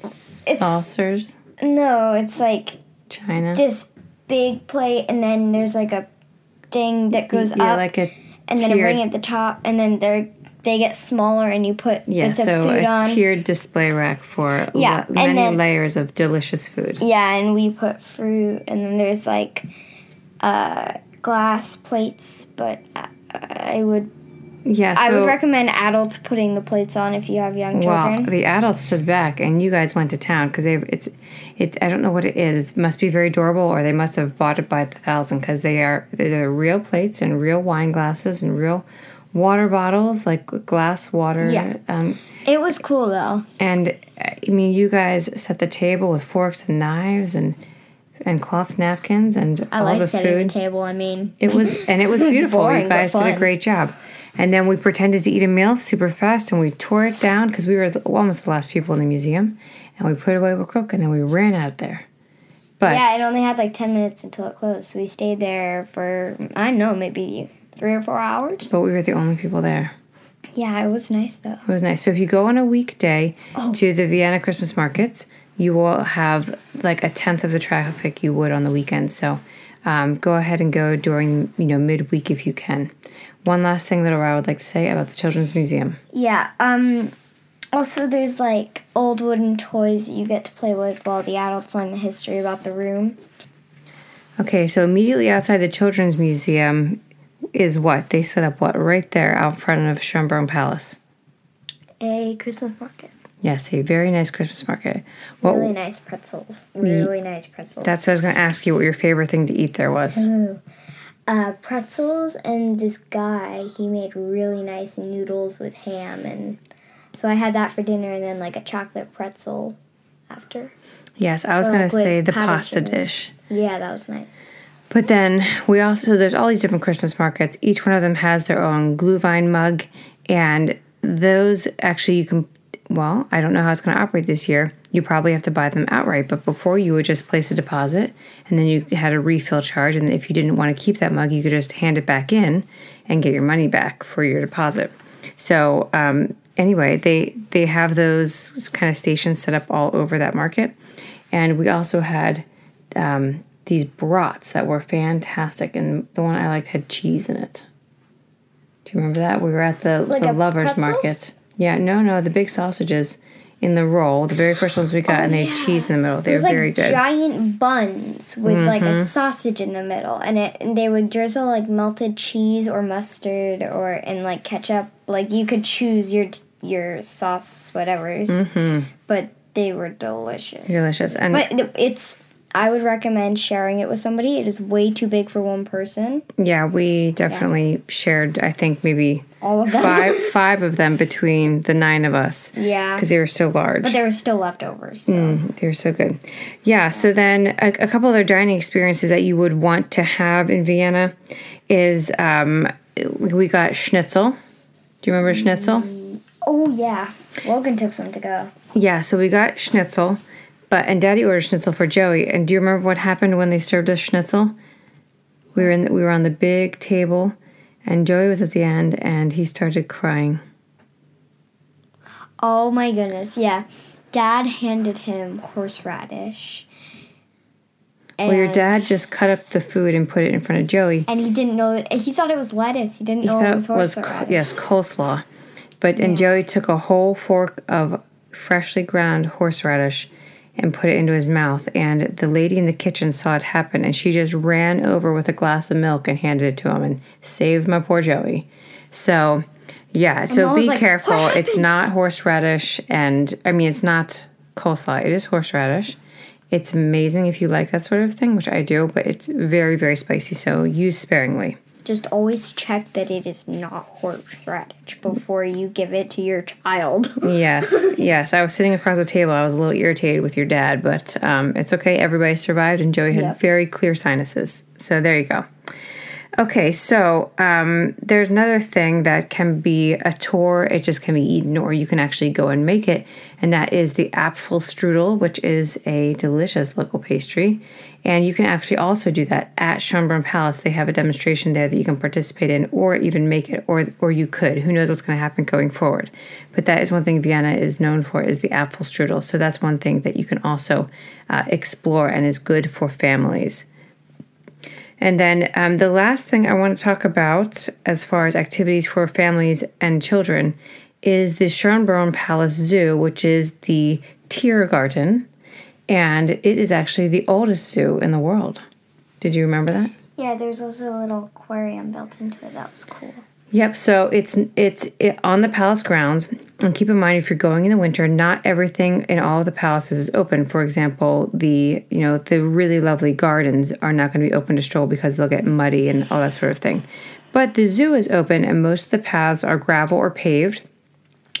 Saucers, 0.00 1.36
no, 1.62 2.12
it's 2.14 2.38
like 2.38 2.78
china. 3.08 3.54
this 3.54 3.90
big 4.26 4.66
plate, 4.66 5.06
and 5.08 5.22
then 5.22 5.52
there's 5.52 5.74
like 5.74 5.92
a 5.92 6.06
thing 6.70 7.10
that 7.10 7.28
goes 7.28 7.56
yeah, 7.56 7.72
up. 7.72 7.76
like 7.78 7.98
a 7.98 8.12
and 8.48 8.58
then 8.58 8.72
a 8.72 8.82
ring 8.82 9.00
at 9.02 9.12
the 9.12 9.18
top, 9.18 9.60
and 9.64 9.78
then 9.78 9.98
they 9.98 10.32
they 10.64 10.78
get 10.78 10.94
smaller, 10.94 11.48
and 11.48 11.64
you 11.66 11.72
put 11.74 12.06
yeah, 12.08 12.26
bits 12.28 12.40
of 12.40 12.46
so 12.46 12.68
a 12.70 12.84
on. 12.84 13.10
tiered 13.14 13.44
display 13.44 13.90
rack 13.92 14.20
for 14.22 14.68
Yeah, 14.74 15.04
la- 15.08 15.14
many 15.14 15.34
then- 15.34 15.56
layers 15.56 15.96
of 15.96 16.14
delicious 16.14 16.68
food. 16.68 16.98
yeah, 17.00 17.34
and 17.34 17.54
we 17.54 17.70
put 17.70 18.00
fruit, 18.02 18.62
and 18.66 18.78
then 18.80 18.98
there's 18.98 19.26
like 19.26 19.64
uh, 20.40 20.94
glass 21.22 21.76
plates, 21.76 22.44
but 22.46 22.80
I, 22.96 23.08
I 23.78 23.84
would 23.84 24.10
Yeah, 24.64 24.94
so 24.94 25.00
I 25.00 25.10
would 25.12 25.26
recommend 25.26 25.70
adults 25.70 26.18
putting 26.18 26.54
the 26.54 26.60
plates 26.60 26.96
on 26.96 27.14
if 27.14 27.28
you 27.28 27.40
have 27.40 27.56
young 27.56 27.80
children. 27.80 28.22
well, 28.22 28.30
the 28.30 28.44
adults 28.44 28.80
stood 28.80 29.06
back, 29.06 29.40
and 29.40 29.62
you 29.62 29.70
guys 29.70 29.94
went 29.94 30.10
to 30.10 30.16
town 30.18 30.48
because 30.48 30.64
they 30.64 30.74
it's 30.74 31.08
it. 31.56 31.78
I 31.80 31.88
don't 31.88 32.02
know 32.02 32.10
what 32.10 32.24
it 32.24 32.36
is. 32.36 32.72
It 32.72 32.76
must 32.76 33.00
be 33.00 33.08
very 33.08 33.30
durable, 33.30 33.62
or 33.62 33.82
they 33.82 33.92
must 33.92 34.16
have 34.16 34.36
bought 34.36 34.58
it 34.58 34.68
by 34.68 34.84
the 34.84 34.98
thousand 34.98 35.40
because 35.40 35.62
they 35.62 35.82
are 35.82 36.06
they're 36.12 36.50
real 36.50 36.80
plates 36.80 37.22
and 37.22 37.40
real 37.40 37.60
wine 37.60 37.92
glasses 37.92 38.42
and 38.42 38.58
real 38.58 38.84
water 39.32 39.68
bottles, 39.68 40.26
like 40.26 40.46
glass 40.66 41.12
water. 41.12 41.50
Yeah. 41.50 41.78
Um, 41.88 42.18
it 42.46 42.60
was 42.60 42.78
cool 42.78 43.08
though. 43.08 43.44
and 43.60 43.96
I 44.20 44.38
mean, 44.50 44.72
you 44.72 44.88
guys 44.88 45.30
set 45.40 45.58
the 45.60 45.66
table 45.66 46.10
with 46.10 46.22
forks 46.24 46.68
and 46.68 46.78
knives 46.78 47.34
and 47.34 47.54
and 48.26 48.42
cloth 48.42 48.78
napkins 48.78 49.36
and 49.36 49.66
I 49.70 49.78
all 49.78 49.84
like 49.84 49.98
the 50.00 50.08
setting 50.08 50.32
food. 50.38 50.50
the 50.50 50.52
table. 50.54 50.82
I 50.82 50.92
mean, 50.92 51.34
It 51.38 51.54
was 51.54 51.84
and 51.86 52.02
it 52.02 52.08
was 52.08 52.20
beautiful. 52.34 52.58
boring, 52.60 52.82
you 52.84 52.88
guys 52.88 53.12
did 53.12 53.26
a 53.34 53.36
great 53.38 53.60
job. 53.60 53.94
And 54.36 54.52
then 54.52 54.66
we 54.66 54.76
pretended 54.76 55.24
to 55.24 55.30
eat 55.30 55.42
a 55.42 55.46
meal 55.48 55.76
super 55.76 56.08
fast, 56.10 56.52
and 56.52 56.60
we 56.60 56.70
tore 56.70 57.06
it 57.06 57.18
down 57.20 57.48
because 57.48 57.66
we 57.66 57.76
were 57.76 57.90
the, 57.90 58.00
almost 58.00 58.44
the 58.44 58.50
last 58.50 58.70
people 58.70 58.94
in 58.94 59.00
the 59.00 59.06
museum, 59.06 59.58
and 59.98 60.06
we 60.08 60.14
put 60.14 60.36
away 60.36 60.54
with 60.54 60.68
Crook, 60.68 60.92
and 60.92 61.02
then 61.02 61.10
we 61.10 61.22
ran 61.22 61.54
out 61.54 61.72
of 61.72 61.76
there. 61.78 62.04
But 62.78 62.94
yeah, 62.94 63.16
it 63.18 63.22
only 63.22 63.40
had 63.42 63.58
like 63.58 63.74
ten 63.74 63.94
minutes 63.94 64.22
until 64.22 64.46
it 64.46 64.56
closed, 64.56 64.84
so 64.90 65.00
we 65.00 65.06
stayed 65.06 65.40
there 65.40 65.84
for 65.86 66.36
I 66.54 66.68
don't 66.70 66.78
know, 66.78 66.94
maybe 66.94 67.50
three 67.72 67.92
or 67.94 68.02
four 68.02 68.18
hours. 68.18 68.70
but 68.70 68.80
we 68.80 68.92
were 68.92 69.02
the 69.02 69.12
only 69.12 69.34
people 69.36 69.60
there. 69.62 69.92
Yeah, 70.54 70.84
it 70.84 70.90
was 70.90 71.10
nice 71.10 71.38
though. 71.40 71.58
It 71.66 71.68
was 71.68 71.82
nice. 71.82 72.02
So 72.02 72.10
if 72.12 72.18
you 72.18 72.26
go 72.26 72.46
on 72.46 72.56
a 72.56 72.64
weekday 72.64 73.34
Oh. 73.56 73.72
to 73.74 73.92
the 73.92 74.06
Vienna 74.06 74.38
Christmas 74.40 74.76
markets, 74.76 75.26
you 75.56 75.74
will 75.74 76.02
have 76.04 76.56
like 76.84 77.02
a 77.02 77.10
tenth 77.10 77.42
of 77.42 77.50
the 77.52 77.58
traffic 77.58 78.22
you 78.22 78.32
would 78.32 78.52
on 78.52 78.62
the 78.62 78.70
weekend. 78.70 79.10
So 79.12 79.40
um, 79.84 80.16
go 80.16 80.34
ahead 80.34 80.60
and 80.60 80.72
go 80.72 80.96
during 80.96 81.52
you 81.56 81.66
know 81.66 81.78
midweek 81.78 82.30
if 82.30 82.46
you 82.46 82.52
can. 82.52 82.90
One 83.44 83.62
last 83.62 83.88
thing 83.88 84.02
that 84.04 84.12
I 84.12 84.34
would 84.34 84.46
like 84.46 84.58
to 84.58 84.64
say 84.64 84.90
about 84.90 85.08
the 85.08 85.16
Children's 85.16 85.54
Museum. 85.54 85.96
Yeah. 86.12 86.50
Um. 86.60 87.12
Also, 87.70 88.06
there's 88.06 88.40
like 88.40 88.84
old 88.96 89.20
wooden 89.20 89.56
toys 89.56 90.06
that 90.06 90.14
you 90.14 90.26
get 90.26 90.44
to 90.46 90.52
play 90.52 90.74
with 90.74 91.04
while 91.04 91.22
the 91.22 91.36
adults 91.36 91.74
learn 91.74 91.90
the 91.90 91.98
history 91.98 92.38
about 92.38 92.64
the 92.64 92.72
room. 92.72 93.18
Okay, 94.40 94.66
so 94.66 94.84
immediately 94.84 95.28
outside 95.28 95.58
the 95.58 95.68
Children's 95.68 96.16
Museum 96.16 97.00
is 97.52 97.78
what? 97.78 98.10
They 98.10 98.22
set 98.22 98.44
up 98.44 98.60
what? 98.60 98.78
Right 98.78 99.08
there 99.10 99.36
out 99.36 99.58
front 99.58 99.88
of 99.88 99.98
Schönbrunn 99.98 100.48
Palace. 100.48 101.00
A 102.00 102.36
Christmas 102.36 102.72
market. 102.80 103.10
Yes, 103.40 103.72
a 103.72 103.82
very 103.82 104.10
nice 104.10 104.30
Christmas 104.30 104.66
market. 104.66 105.04
What, 105.40 105.54
Really 105.56 105.72
nice 105.72 106.00
pretzels. 106.00 106.64
Really 106.74 107.20
nice 107.20 107.46
pretzels. 107.46 107.84
That's 107.86 108.06
what 108.06 108.12
I 108.12 108.14
was 108.14 108.20
going 108.20 108.34
to 108.34 108.40
ask 108.40 108.66
you 108.66 108.74
what 108.74 108.82
your 108.82 108.92
favorite 108.92 109.30
thing 109.30 109.46
to 109.46 109.52
eat 109.52 109.74
there 109.74 109.92
was. 109.92 110.18
uh, 111.28 111.52
pretzels 111.62 112.34
and 112.36 112.80
this 112.80 112.98
guy 112.98 113.64
he 113.76 113.86
made 113.86 114.16
really 114.16 114.62
nice 114.62 114.96
noodles 114.98 115.58
with 115.58 115.74
ham 115.74 116.24
and 116.24 116.58
so 117.12 117.28
I 117.28 117.34
had 117.34 117.54
that 117.54 117.70
for 117.72 117.82
dinner 117.82 118.10
and 118.12 118.22
then 118.22 118.38
like 118.38 118.56
a 118.56 118.60
chocolate 118.62 119.12
pretzel 119.12 119.76
after. 120.30 120.72
Yes, 121.16 121.44
I 121.44 121.58
was 121.58 121.66
Or 121.68 121.72
going 121.72 121.82
like 121.82 121.90
to 121.90 121.96
say 121.96 122.20
the 122.20 122.32
pasta 122.32 122.76
sugar. 122.80 122.90
dish. 122.90 123.32
Yeah, 123.50 123.78
that 123.78 123.90
was 123.92 124.08
nice. 124.08 124.48
But 124.90 125.08
then 125.08 125.44
we 125.66 125.80
also, 125.80 126.16
there's 126.16 126.32
all 126.34 126.48
these 126.48 126.60
different 126.62 126.82
Christmas 126.82 127.18
markets. 127.18 127.58
Each 127.60 127.84
one 127.84 127.94
of 127.94 128.00
them 128.02 128.14
has 128.16 128.46
their 128.46 128.62
own 128.62 128.96
Glühwein 128.96 129.50
mug. 129.50 129.84
And 130.28 130.78
those 131.02 131.66
actually 131.82 132.18
you 132.18 132.24
can, 132.26 132.48
well, 132.88 133.28
I 133.30 133.40
don't 133.40 133.52
know 133.52 133.62
how 133.62 133.70
it's 133.72 133.80
going 133.80 133.96
to 133.96 134.02
operate 134.02 134.26
this 134.26 134.48
year. 134.48 134.72
You 134.92 135.02
probably 135.02 135.32
have 135.32 135.42
to 135.42 135.50
buy 135.50 135.68
them 135.68 135.84
outright. 135.88 136.28
But 136.28 136.44
before 136.44 136.78
you 136.78 136.94
would 136.94 137.04
just 137.04 137.28
place 137.28 137.50
a 137.50 137.54
deposit 137.54 138.14
and 138.48 138.58
then 138.58 138.66
you 138.66 138.80
had 138.92 139.12
a 139.12 139.20
refill 139.20 139.60
charge. 139.60 139.94
And 139.96 140.08
if 140.10 140.30
you 140.30 140.34
didn't 140.34 140.56
want 140.56 140.74
to 140.76 140.82
keep 140.82 140.98
that 140.98 141.12
mug, 141.12 141.30
you 141.30 141.42
could 141.42 141.50
just 141.50 141.72
hand 141.72 141.98
it 141.98 142.06
back 142.06 142.32
in 142.32 142.66
and 143.06 143.22
get 143.22 143.32
your 143.32 143.42
money 143.42 143.68
back 143.68 144.04
for 144.04 144.24
your 144.24 144.40
deposit. 144.40 144.90
So, 145.36 145.90
um, 145.92 146.34
anyway, 146.56 146.96
they, 146.96 147.34
they 147.50 147.66
have 147.66 147.94
those 147.94 148.68
kind 148.70 148.88
of 148.90 148.96
stations 148.96 149.40
set 149.40 149.54
up 149.54 149.70
all 149.70 149.94
over 149.94 150.18
that 150.18 150.34
market. 150.34 150.74
And 151.30 151.58
we 151.58 151.68
also 151.68 152.00
had 152.00 152.44
um, 152.96 153.44
these 153.66 153.84
brats 153.84 154.52
that 154.52 154.66
were 154.66 154.80
fantastic, 154.80 155.76
and 155.76 156.08
the 156.14 156.22
one 156.22 156.34
I 156.34 156.48
liked 156.48 156.68
had 156.68 156.88
cheese 156.88 157.28
in 157.28 157.36
it. 157.36 157.66
Do 158.84 158.92
you 158.92 159.00
remember 159.00 159.20
that? 159.20 159.42
We 159.42 159.50
were 159.50 159.60
at 159.60 159.80
the, 159.82 160.00
Like 160.00 160.22
the 160.22 160.32
lovers 160.32 160.72
pretzel? 160.72 160.80
market. 160.80 161.32
Yeah, 161.58 161.76
no, 161.76 162.00
no, 162.00 162.20
the 162.22 162.30
big 162.30 162.48
sausages 162.48 163.18
in 163.60 163.74
the 163.74 163.84
roll, 163.84 164.28
the 164.28 164.36
very 164.36 164.54
first 164.54 164.76
ones 164.76 164.94
we 164.94 165.00
got, 165.00 165.24
and 165.24 165.32
they 165.32 165.46
had 165.46 165.66
cheese 165.66 165.90
in 165.90 165.96
the 165.96 166.00
middle. 166.00 166.22
They 166.22 166.30
were 166.30 166.34
was 166.36 166.42
very 166.44 166.70
good. 166.70 166.84
Mm-hmm. 166.84 166.92
giant 166.92 167.58
buns 167.58 168.36
with 168.36 168.56
like 168.64 168.82
a 168.82 169.04
sausage 169.04 169.60
in 169.60 169.72
the 169.72 169.82
middle, 169.82 170.16
and 170.16 170.38
it 170.38 170.56
and 170.60 170.78
they 170.78 170.88
would 170.88 171.10
drizzle 171.10 171.44
like 171.46 171.68
melted 171.68 172.16
cheese 172.16 172.68
or 172.68 172.80
mustard 172.82 173.62
or 173.62 173.90
and 173.90 174.22
like 174.22 174.44
ketchup. 174.44 174.86
Like 175.08 175.30
you 175.30 175.44
could 175.44 175.64
choose 175.64 176.14
your 176.14 176.30
your 176.62 177.02
sauce, 177.02 177.70
whatever's. 177.74 178.30
But 179.08 179.30
they 179.54 179.72
were 179.72 179.88
delicious. 179.88 180.60
Mm-hmm. 180.60 180.72
Delicious. 180.72 181.16
And 181.16 181.32
But 181.34 181.50
it's. 181.76 182.22
I 182.54 182.70
would 182.70 182.82
recommend 182.82 183.38
sharing 183.38 183.78
it 183.80 183.88
with 183.88 183.98
somebody. 183.98 184.38
It 184.38 184.48
is 184.48 184.58
way 184.60 184.90
too 184.90 185.06
big 185.06 185.28
for 185.28 185.42
one 185.42 185.64
person. 185.64 186.22
yeah, 186.38 186.64
we 186.66 187.12
definitely 187.12 187.82
shared, 187.88 188.38
I 188.38 188.52
think, 188.52 188.82
maybe 188.82 189.22
All 189.42 189.62
of 189.62 189.70
them. 189.70 189.82
five 189.82 190.16
five 190.32 190.62
of 190.62 190.76
them 190.76 190.96
between 190.96 191.62
the 191.62 191.74
nine 191.74 192.04
of 192.06 192.14
us 192.14 192.52
Yeah. 192.56 192.96
because 192.96 193.10
they 193.10 193.18
were 193.18 193.26
so 193.26 193.48
large. 193.48 193.82
But 193.82 193.92
there 193.92 194.04
were 194.04 194.12
still 194.12 194.36
leftovers. 194.38 195.02
So. 195.02 195.36
they 195.36 195.66
were 195.66 195.74
so 195.74 195.92
good. 195.92 196.18
Yeah. 196.64 196.88
So 196.88 197.12
then 197.12 197.48
a, 197.60 197.68
a 197.80 197.86
couple 197.86 198.08
other 198.08 198.24
dining 198.24 198.56
experiences 198.56 199.10
that 199.10 199.22
you 199.22 199.36
would 199.36 199.52
want 199.54 199.90
to 199.92 200.02
have 200.02 200.48
in 200.48 200.64
Vienna 200.64 201.12
is 201.68 202.10
um, 202.18 202.66
we 203.18 203.46
got 203.46 203.76
schnitzel. 203.76 204.30
Do 205.02 205.10
you 205.10 205.12
remember 205.14 205.34
schnitzel? 205.38 205.82
Oh 206.46 206.70
yeah, 206.70 207.12
Logan 207.46 207.76
took 207.76 207.92
some 207.92 208.10
to 208.10 208.18
go. 208.20 208.50
Yeah. 208.74 209.02
So 209.02 209.18
we 209.18 209.28
got 209.28 209.58
schnitzel, 209.60 210.18
but 210.68 210.86
and 210.86 211.00
Daddy 211.00 211.24
ordered 211.24 211.42
schnitzel 211.42 211.72
for 211.72 211.86
Joey. 211.86 212.28
And 212.28 212.46
do 212.46 212.54
you 212.54 212.60
remember 212.60 212.84
what 212.86 212.98
happened 212.98 213.38
when 213.38 213.50
they 213.50 213.58
served 213.58 213.90
us 213.90 213.98
schnitzel? 213.98 214.54
We 215.54 215.62
were 215.62 215.70
in. 215.70 215.84
The, 215.84 215.92
we 215.92 216.02
were 216.02 216.10
on 216.10 216.22
the 216.22 216.30
big 216.30 216.78
table, 216.78 217.34
and 217.84 218.06
Joey 218.06 218.28
was 218.28 218.42
at 218.42 218.52
the 218.52 218.62
end, 218.62 218.98
and 219.02 219.32
he 219.32 219.44
started 219.44 219.88
crying. 219.88 220.40
Oh 222.40 222.70
my 222.70 222.92
goodness, 222.92 223.36
yeah. 223.36 223.64
Dad 224.12 224.46
handed 224.46 224.98
him 224.98 225.38
horseradish. 225.38 226.66
Well, 228.18 228.32
your 228.32 228.50
dad 228.50 228.84
just 228.84 229.12
cut 229.12 229.30
up 229.30 229.50
the 229.50 229.60
food 229.60 229.94
and 229.94 230.08
put 230.08 230.24
it 230.24 230.34
in 230.34 230.40
front 230.40 230.62
of 230.62 230.66
Joey. 230.66 231.04
And 231.06 231.20
he 231.20 231.30
didn't 231.30 231.54
know. 231.54 231.84
He 231.90 232.12
thought 232.12 232.30
it 232.30 232.36
was 232.36 232.52
lettuce. 232.52 232.98
He 232.98 233.04
didn't 233.04 233.24
know 233.24 233.40
it 233.40 233.54
was 233.54 233.66
horseradish. 233.66 234.30
yes 234.30 234.52
coleslaw 234.54 235.22
but 235.80 235.98
and 235.98 236.16
joey 236.16 236.42
took 236.42 236.68
a 236.68 236.76
whole 236.76 237.14
fork 237.14 237.62
of 237.68 238.02
freshly 238.30 238.82
ground 238.82 239.26
horseradish 239.26 240.10
and 240.58 240.74
put 240.74 240.90
it 240.90 240.96
into 240.96 241.12
his 241.12 241.28
mouth. 241.28 241.68
And 241.74 242.16
the 242.16 242.28
lady 242.28 242.58
in 242.58 242.66
the 242.66 242.72
kitchen 242.72 243.12
saw 243.12 243.36
it 243.36 243.42
happen 243.42 243.84
and 243.84 243.94
she 243.94 244.12
just 244.12 244.34
ran 244.34 244.84
over 244.84 245.12
with 245.12 245.28
a 245.28 245.32
glass 245.32 245.70
of 245.70 245.76
milk 245.76 246.08
and 246.08 246.18
handed 246.18 246.46
it 246.46 246.56
to 246.58 246.70
him 246.70 246.82
and 246.82 247.00
saved 247.22 247.68
my 247.68 247.80
poor 247.80 248.02
joey. 248.02 248.48
So 248.90 249.44
yeah 249.92 250.26
so 250.26 250.54
be 250.54 250.66
like, 250.66 250.78
careful. 250.78 251.14
"What 251.14 251.36
it's 251.36 251.56
not 251.56 251.90
horseradish 251.90 252.80
and 252.88 253.34
i 253.44 253.52
mean 253.52 253.70
it's 253.70 253.82
not 253.82 254.26
coleslaw. 254.56 255.04
It 255.04 255.12
is 255.12 255.26
horseradish. 255.26 255.96
It's 256.50 256.72
amazing 256.72 257.26
if 257.26 257.40
you 257.40 257.48
like 257.48 257.70
that 257.70 257.84
sort 257.84 258.02
of 258.02 258.14
thing 258.14 258.36
which 258.36 258.48
i 258.48 258.62
do 258.62 258.88
but 258.88 259.06
it's 259.06 259.26
very 259.26 259.76
very 259.76 259.96
spicy 259.96 260.34
so 260.34 260.64
use 260.64 260.98
sparingly 260.98 261.56
Just 261.88 262.04
always 262.08 262.52
check 262.52 262.92
that 262.92 263.10
it 263.10 263.26
is 263.26 263.48
not 263.48 263.84
horseradish 263.86 265.00
before 265.00 265.42
you 265.42 265.68
give 265.68 265.94
it 265.94 266.10
to 266.10 266.20
your 266.20 266.42
child. 266.42 267.10
Yes, 267.24 267.72
yes. 267.96 268.34
I 268.34 268.42
was 268.42 268.52
sitting 268.52 268.74
across 268.74 268.98
the 268.98 269.06
table. 269.06 269.32
I 269.32 269.42
was 269.42 269.54
a 269.54 269.56
little 269.56 269.72
irritated 269.74 270.20
with 270.20 270.36
your 270.36 270.44
dad, 270.44 270.82
but 270.82 271.16
um, 271.24 271.54
it's 271.56 271.72
okay. 271.72 271.96
Everybody 271.96 272.34
survived, 272.36 272.82
and 272.82 272.92
Joey 272.92 273.14
had 273.14 273.24
Yep. 273.24 273.40
very 273.40 273.66
clear 273.66 273.94
sinuses. 273.94 274.68
So 274.76 275.00
there 275.00 275.18
you 275.18 275.24
go. 275.24 275.46
Okay, 276.38 276.72
so 276.72 277.32
um, 277.38 277.94
there's 278.02 278.28
another 278.28 278.60
thing 278.60 279.04
that 279.04 279.30
can 279.30 279.60
be 279.60 279.94
a 279.94 280.12
tour. 280.12 280.68
It 280.70 280.84
just 280.84 281.00
can 281.00 281.14
be 281.14 281.22
eaten, 281.22 281.56
or 281.56 281.72
you 281.72 281.86
can 281.86 281.98
actually 281.98 282.30
go 282.30 282.48
and 282.48 282.66
make 282.66 282.86
it, 282.86 283.06
and 283.40 283.50
that 283.54 283.72
is 283.72 283.94
the 283.94 284.10
Apfelstrudel, 284.10 285.18
which 285.18 285.38
is 285.42 285.80
a 285.86 286.12
delicious 286.14 286.76
local 286.76 286.98
pastry. 286.98 287.60
And 288.04 288.24
you 288.24 288.32
can 288.32 288.46
actually 288.46 288.76
also 288.76 289.10
do 289.10 289.24
that 289.26 289.52
at 289.58 289.78
Schönbrunn 289.78 290.24
Palace. 290.24 290.60
They 290.60 290.70
have 290.70 290.88
a 290.88 290.92
demonstration 290.92 291.52
there 291.52 291.68
that 291.68 291.76
you 291.76 291.84
can 291.84 291.96
participate 291.96 292.48
in, 292.48 292.68
or 292.70 292.94
even 292.94 293.28
make 293.28 293.50
it, 293.50 293.64
or 293.66 293.92
or 293.98 294.12
you 294.12 294.26
could. 294.26 294.58
Who 294.58 294.72
knows 294.72 294.88
what's 294.88 295.02
going 295.02 295.16
to 295.16 295.22
happen 295.22 295.44
going 295.44 295.70
forward? 295.70 296.10
But 296.52 296.64
that 296.66 296.82
is 296.82 296.92
one 296.92 297.04
thing 297.04 297.20
Vienna 297.20 297.52
is 297.52 297.80
known 297.80 298.02
for 298.02 298.22
is 298.22 298.38
the 298.38 298.48
Apfelstrudel. 298.50 299.22
So 299.22 299.36
that's 299.36 299.60
one 299.60 299.78
thing 299.78 300.02
that 300.02 300.16
you 300.16 300.24
can 300.24 300.38
also 300.38 300.88
uh, 301.28 301.44
explore 301.48 302.08
and 302.08 302.24
is 302.24 302.38
good 302.38 302.70
for 302.70 302.88
families. 302.88 303.66
And 305.00 305.20
then 305.20 305.50
um, 305.54 305.78
the 305.78 305.90
last 305.90 306.28
thing 306.28 306.46
I 306.46 306.54
want 306.54 306.76
to 306.76 306.82
talk 306.82 307.04
about, 307.04 307.68
as 307.86 308.04
far 308.04 308.26
as 308.26 308.34
activities 308.34 308.86
for 308.86 309.06
families 309.06 309.64
and 309.80 310.02
children, 310.02 310.58
is 311.02 311.38
the 311.38 311.44
Schönbrunn 311.44 312.12
Palace 312.12 312.54
Zoo, 312.54 312.96
which 312.96 313.24
is 313.24 313.54
the 313.58 314.00
Tiergarten, 314.28 315.26
and 315.88 316.30
it 316.30 316.44
is 316.44 316.70
actually 316.70 317.08
the 317.08 317.26
oldest 317.26 317.70
zoo 317.70 317.98
in 317.98 318.10
the 318.10 318.18
world. 318.18 318.60
Did 319.20 319.34
you 319.34 319.44
remember 319.44 319.72
that? 319.72 319.90
Yeah, 320.16 320.34
there's 320.34 320.60
also 320.60 320.92
a 320.92 320.98
little 320.98 321.30
aquarium 321.34 321.92
built 321.92 322.20
into 322.20 322.44
it. 322.44 322.54
That 322.54 322.70
was 322.70 322.84
cool. 322.84 323.14
Yep. 323.50 323.76
So 323.76 324.06
it's 324.08 324.38
it's 324.56 324.88
it, 324.98 325.18
on 325.24 325.40
the 325.40 325.48
palace 325.48 325.82
grounds. 325.82 326.32
And 326.60 326.74
keep 326.74 326.90
in 326.90 326.98
mind, 326.98 327.18
if 327.18 327.30
you're 327.30 327.38
going 327.38 327.64
in 327.64 327.70
the 327.70 327.76
winter, 327.76 328.08
not 328.08 328.44
everything 328.44 329.04
in 329.04 329.20
all 329.20 329.38
of 329.38 329.44
the 329.44 329.52
palaces 329.52 329.98
is 330.00 330.10
open. 330.12 330.44
For 330.44 330.62
example, 330.62 331.30
the 331.32 331.84
you 331.88 332.00
know 332.00 332.18
the 332.18 332.42
really 332.42 332.80
lovely 332.80 333.12
gardens 333.12 333.72
are 333.74 333.92
not 333.92 334.12
going 334.12 334.24
to 334.24 334.30
be 334.30 334.34
open 334.34 334.56
to 334.56 334.62
stroll 334.62 334.86
because 334.86 335.16
they'll 335.16 335.28
get 335.28 335.44
muddy 335.44 335.88
and 335.88 336.02
all 336.10 336.20
that 336.20 336.32
sort 336.32 336.52
of 336.52 336.58
thing. 336.58 336.82
But 337.32 337.54
the 337.54 337.66
zoo 337.66 337.94
is 337.94 338.10
open, 338.10 338.44
and 338.44 338.62
most 338.62 338.86
of 338.86 338.90
the 338.90 338.98
paths 338.98 339.44
are 339.44 339.56
gravel 339.56 339.98
or 339.98 340.10
paved. 340.10 340.62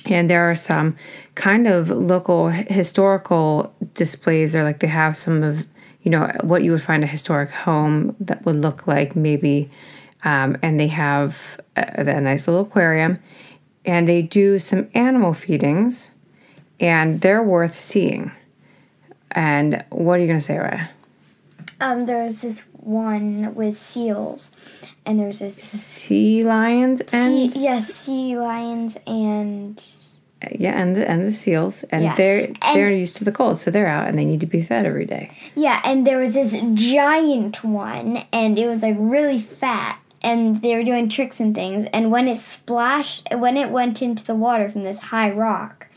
And 0.06 0.28
there 0.28 0.50
are 0.50 0.54
some 0.54 0.96
kind 1.34 1.66
of 1.66 1.90
local 1.90 2.48
historical 2.48 3.74
displays 3.94 4.52
there, 4.52 4.64
like 4.64 4.80
they 4.80 4.86
have 4.86 5.16
some 5.16 5.42
of 5.42 5.66
you 6.02 6.10
know 6.10 6.30
what 6.42 6.62
you 6.62 6.70
would 6.72 6.82
find 6.82 7.04
a 7.04 7.06
historic 7.06 7.50
home 7.50 8.16
that 8.20 8.44
would 8.44 8.56
look 8.56 8.86
like 8.86 9.16
maybe 9.16 9.70
um, 10.24 10.56
and 10.62 10.78
they 10.78 10.88
have 10.88 11.60
a, 11.76 12.00
a, 12.00 12.20
nice 12.20 12.48
little 12.48 12.62
aquarium 12.62 13.18
and 13.84 14.08
they 14.08 14.22
do 14.22 14.58
some 14.58 14.88
animal 14.94 15.34
feedings 15.34 16.12
and 16.80 17.20
they're 17.20 17.42
worth 17.42 17.74
seeing 17.74 18.32
and 19.32 19.84
what 19.90 20.14
are 20.14 20.20
you 20.20 20.26
going 20.26 20.38
to 20.38 20.44
say 20.44 20.56
Raya? 20.56 20.88
Um 21.80 22.06
there's 22.06 22.40
this 22.40 22.68
one 22.72 23.54
with 23.54 23.76
seals 23.76 24.50
and 25.04 25.18
there's 25.18 25.38
this 25.38 25.54
sea 25.54 26.42
lions 26.44 27.00
and 27.12 27.50
sea, 27.50 27.60
yes 27.60 27.94
sea 27.94 28.36
lions 28.36 28.96
and 29.06 29.82
yeah, 30.52 30.80
and 30.80 30.94
the 30.94 31.08
and 31.08 31.24
the 31.24 31.32
seals, 31.32 31.82
and 31.84 32.04
yeah. 32.04 32.14
they're 32.14 32.48
they're 32.72 32.92
used 32.92 33.16
to 33.16 33.24
the 33.24 33.32
cold, 33.32 33.58
so 33.58 33.70
they're 33.70 33.88
out 33.88 34.06
and 34.06 34.16
they 34.16 34.24
need 34.24 34.40
to 34.40 34.46
be 34.46 34.62
fed 34.62 34.86
every 34.86 35.04
day. 35.04 35.30
Yeah, 35.54 35.80
and 35.84 36.06
there 36.06 36.18
was 36.18 36.34
this 36.34 36.56
giant 36.74 37.64
one, 37.64 38.24
and 38.32 38.56
it 38.56 38.68
was 38.68 38.82
like 38.82 38.96
really 38.98 39.40
fat, 39.40 40.00
and 40.22 40.62
they 40.62 40.76
were 40.76 40.84
doing 40.84 41.08
tricks 41.08 41.40
and 41.40 41.54
things. 41.54 41.86
And 41.92 42.12
when 42.12 42.28
it 42.28 42.38
splashed, 42.38 43.26
when 43.34 43.56
it 43.56 43.70
went 43.70 44.00
into 44.00 44.24
the 44.24 44.36
water 44.36 44.68
from 44.68 44.84
this 44.84 44.98
high 44.98 45.30
rock, 45.30 45.87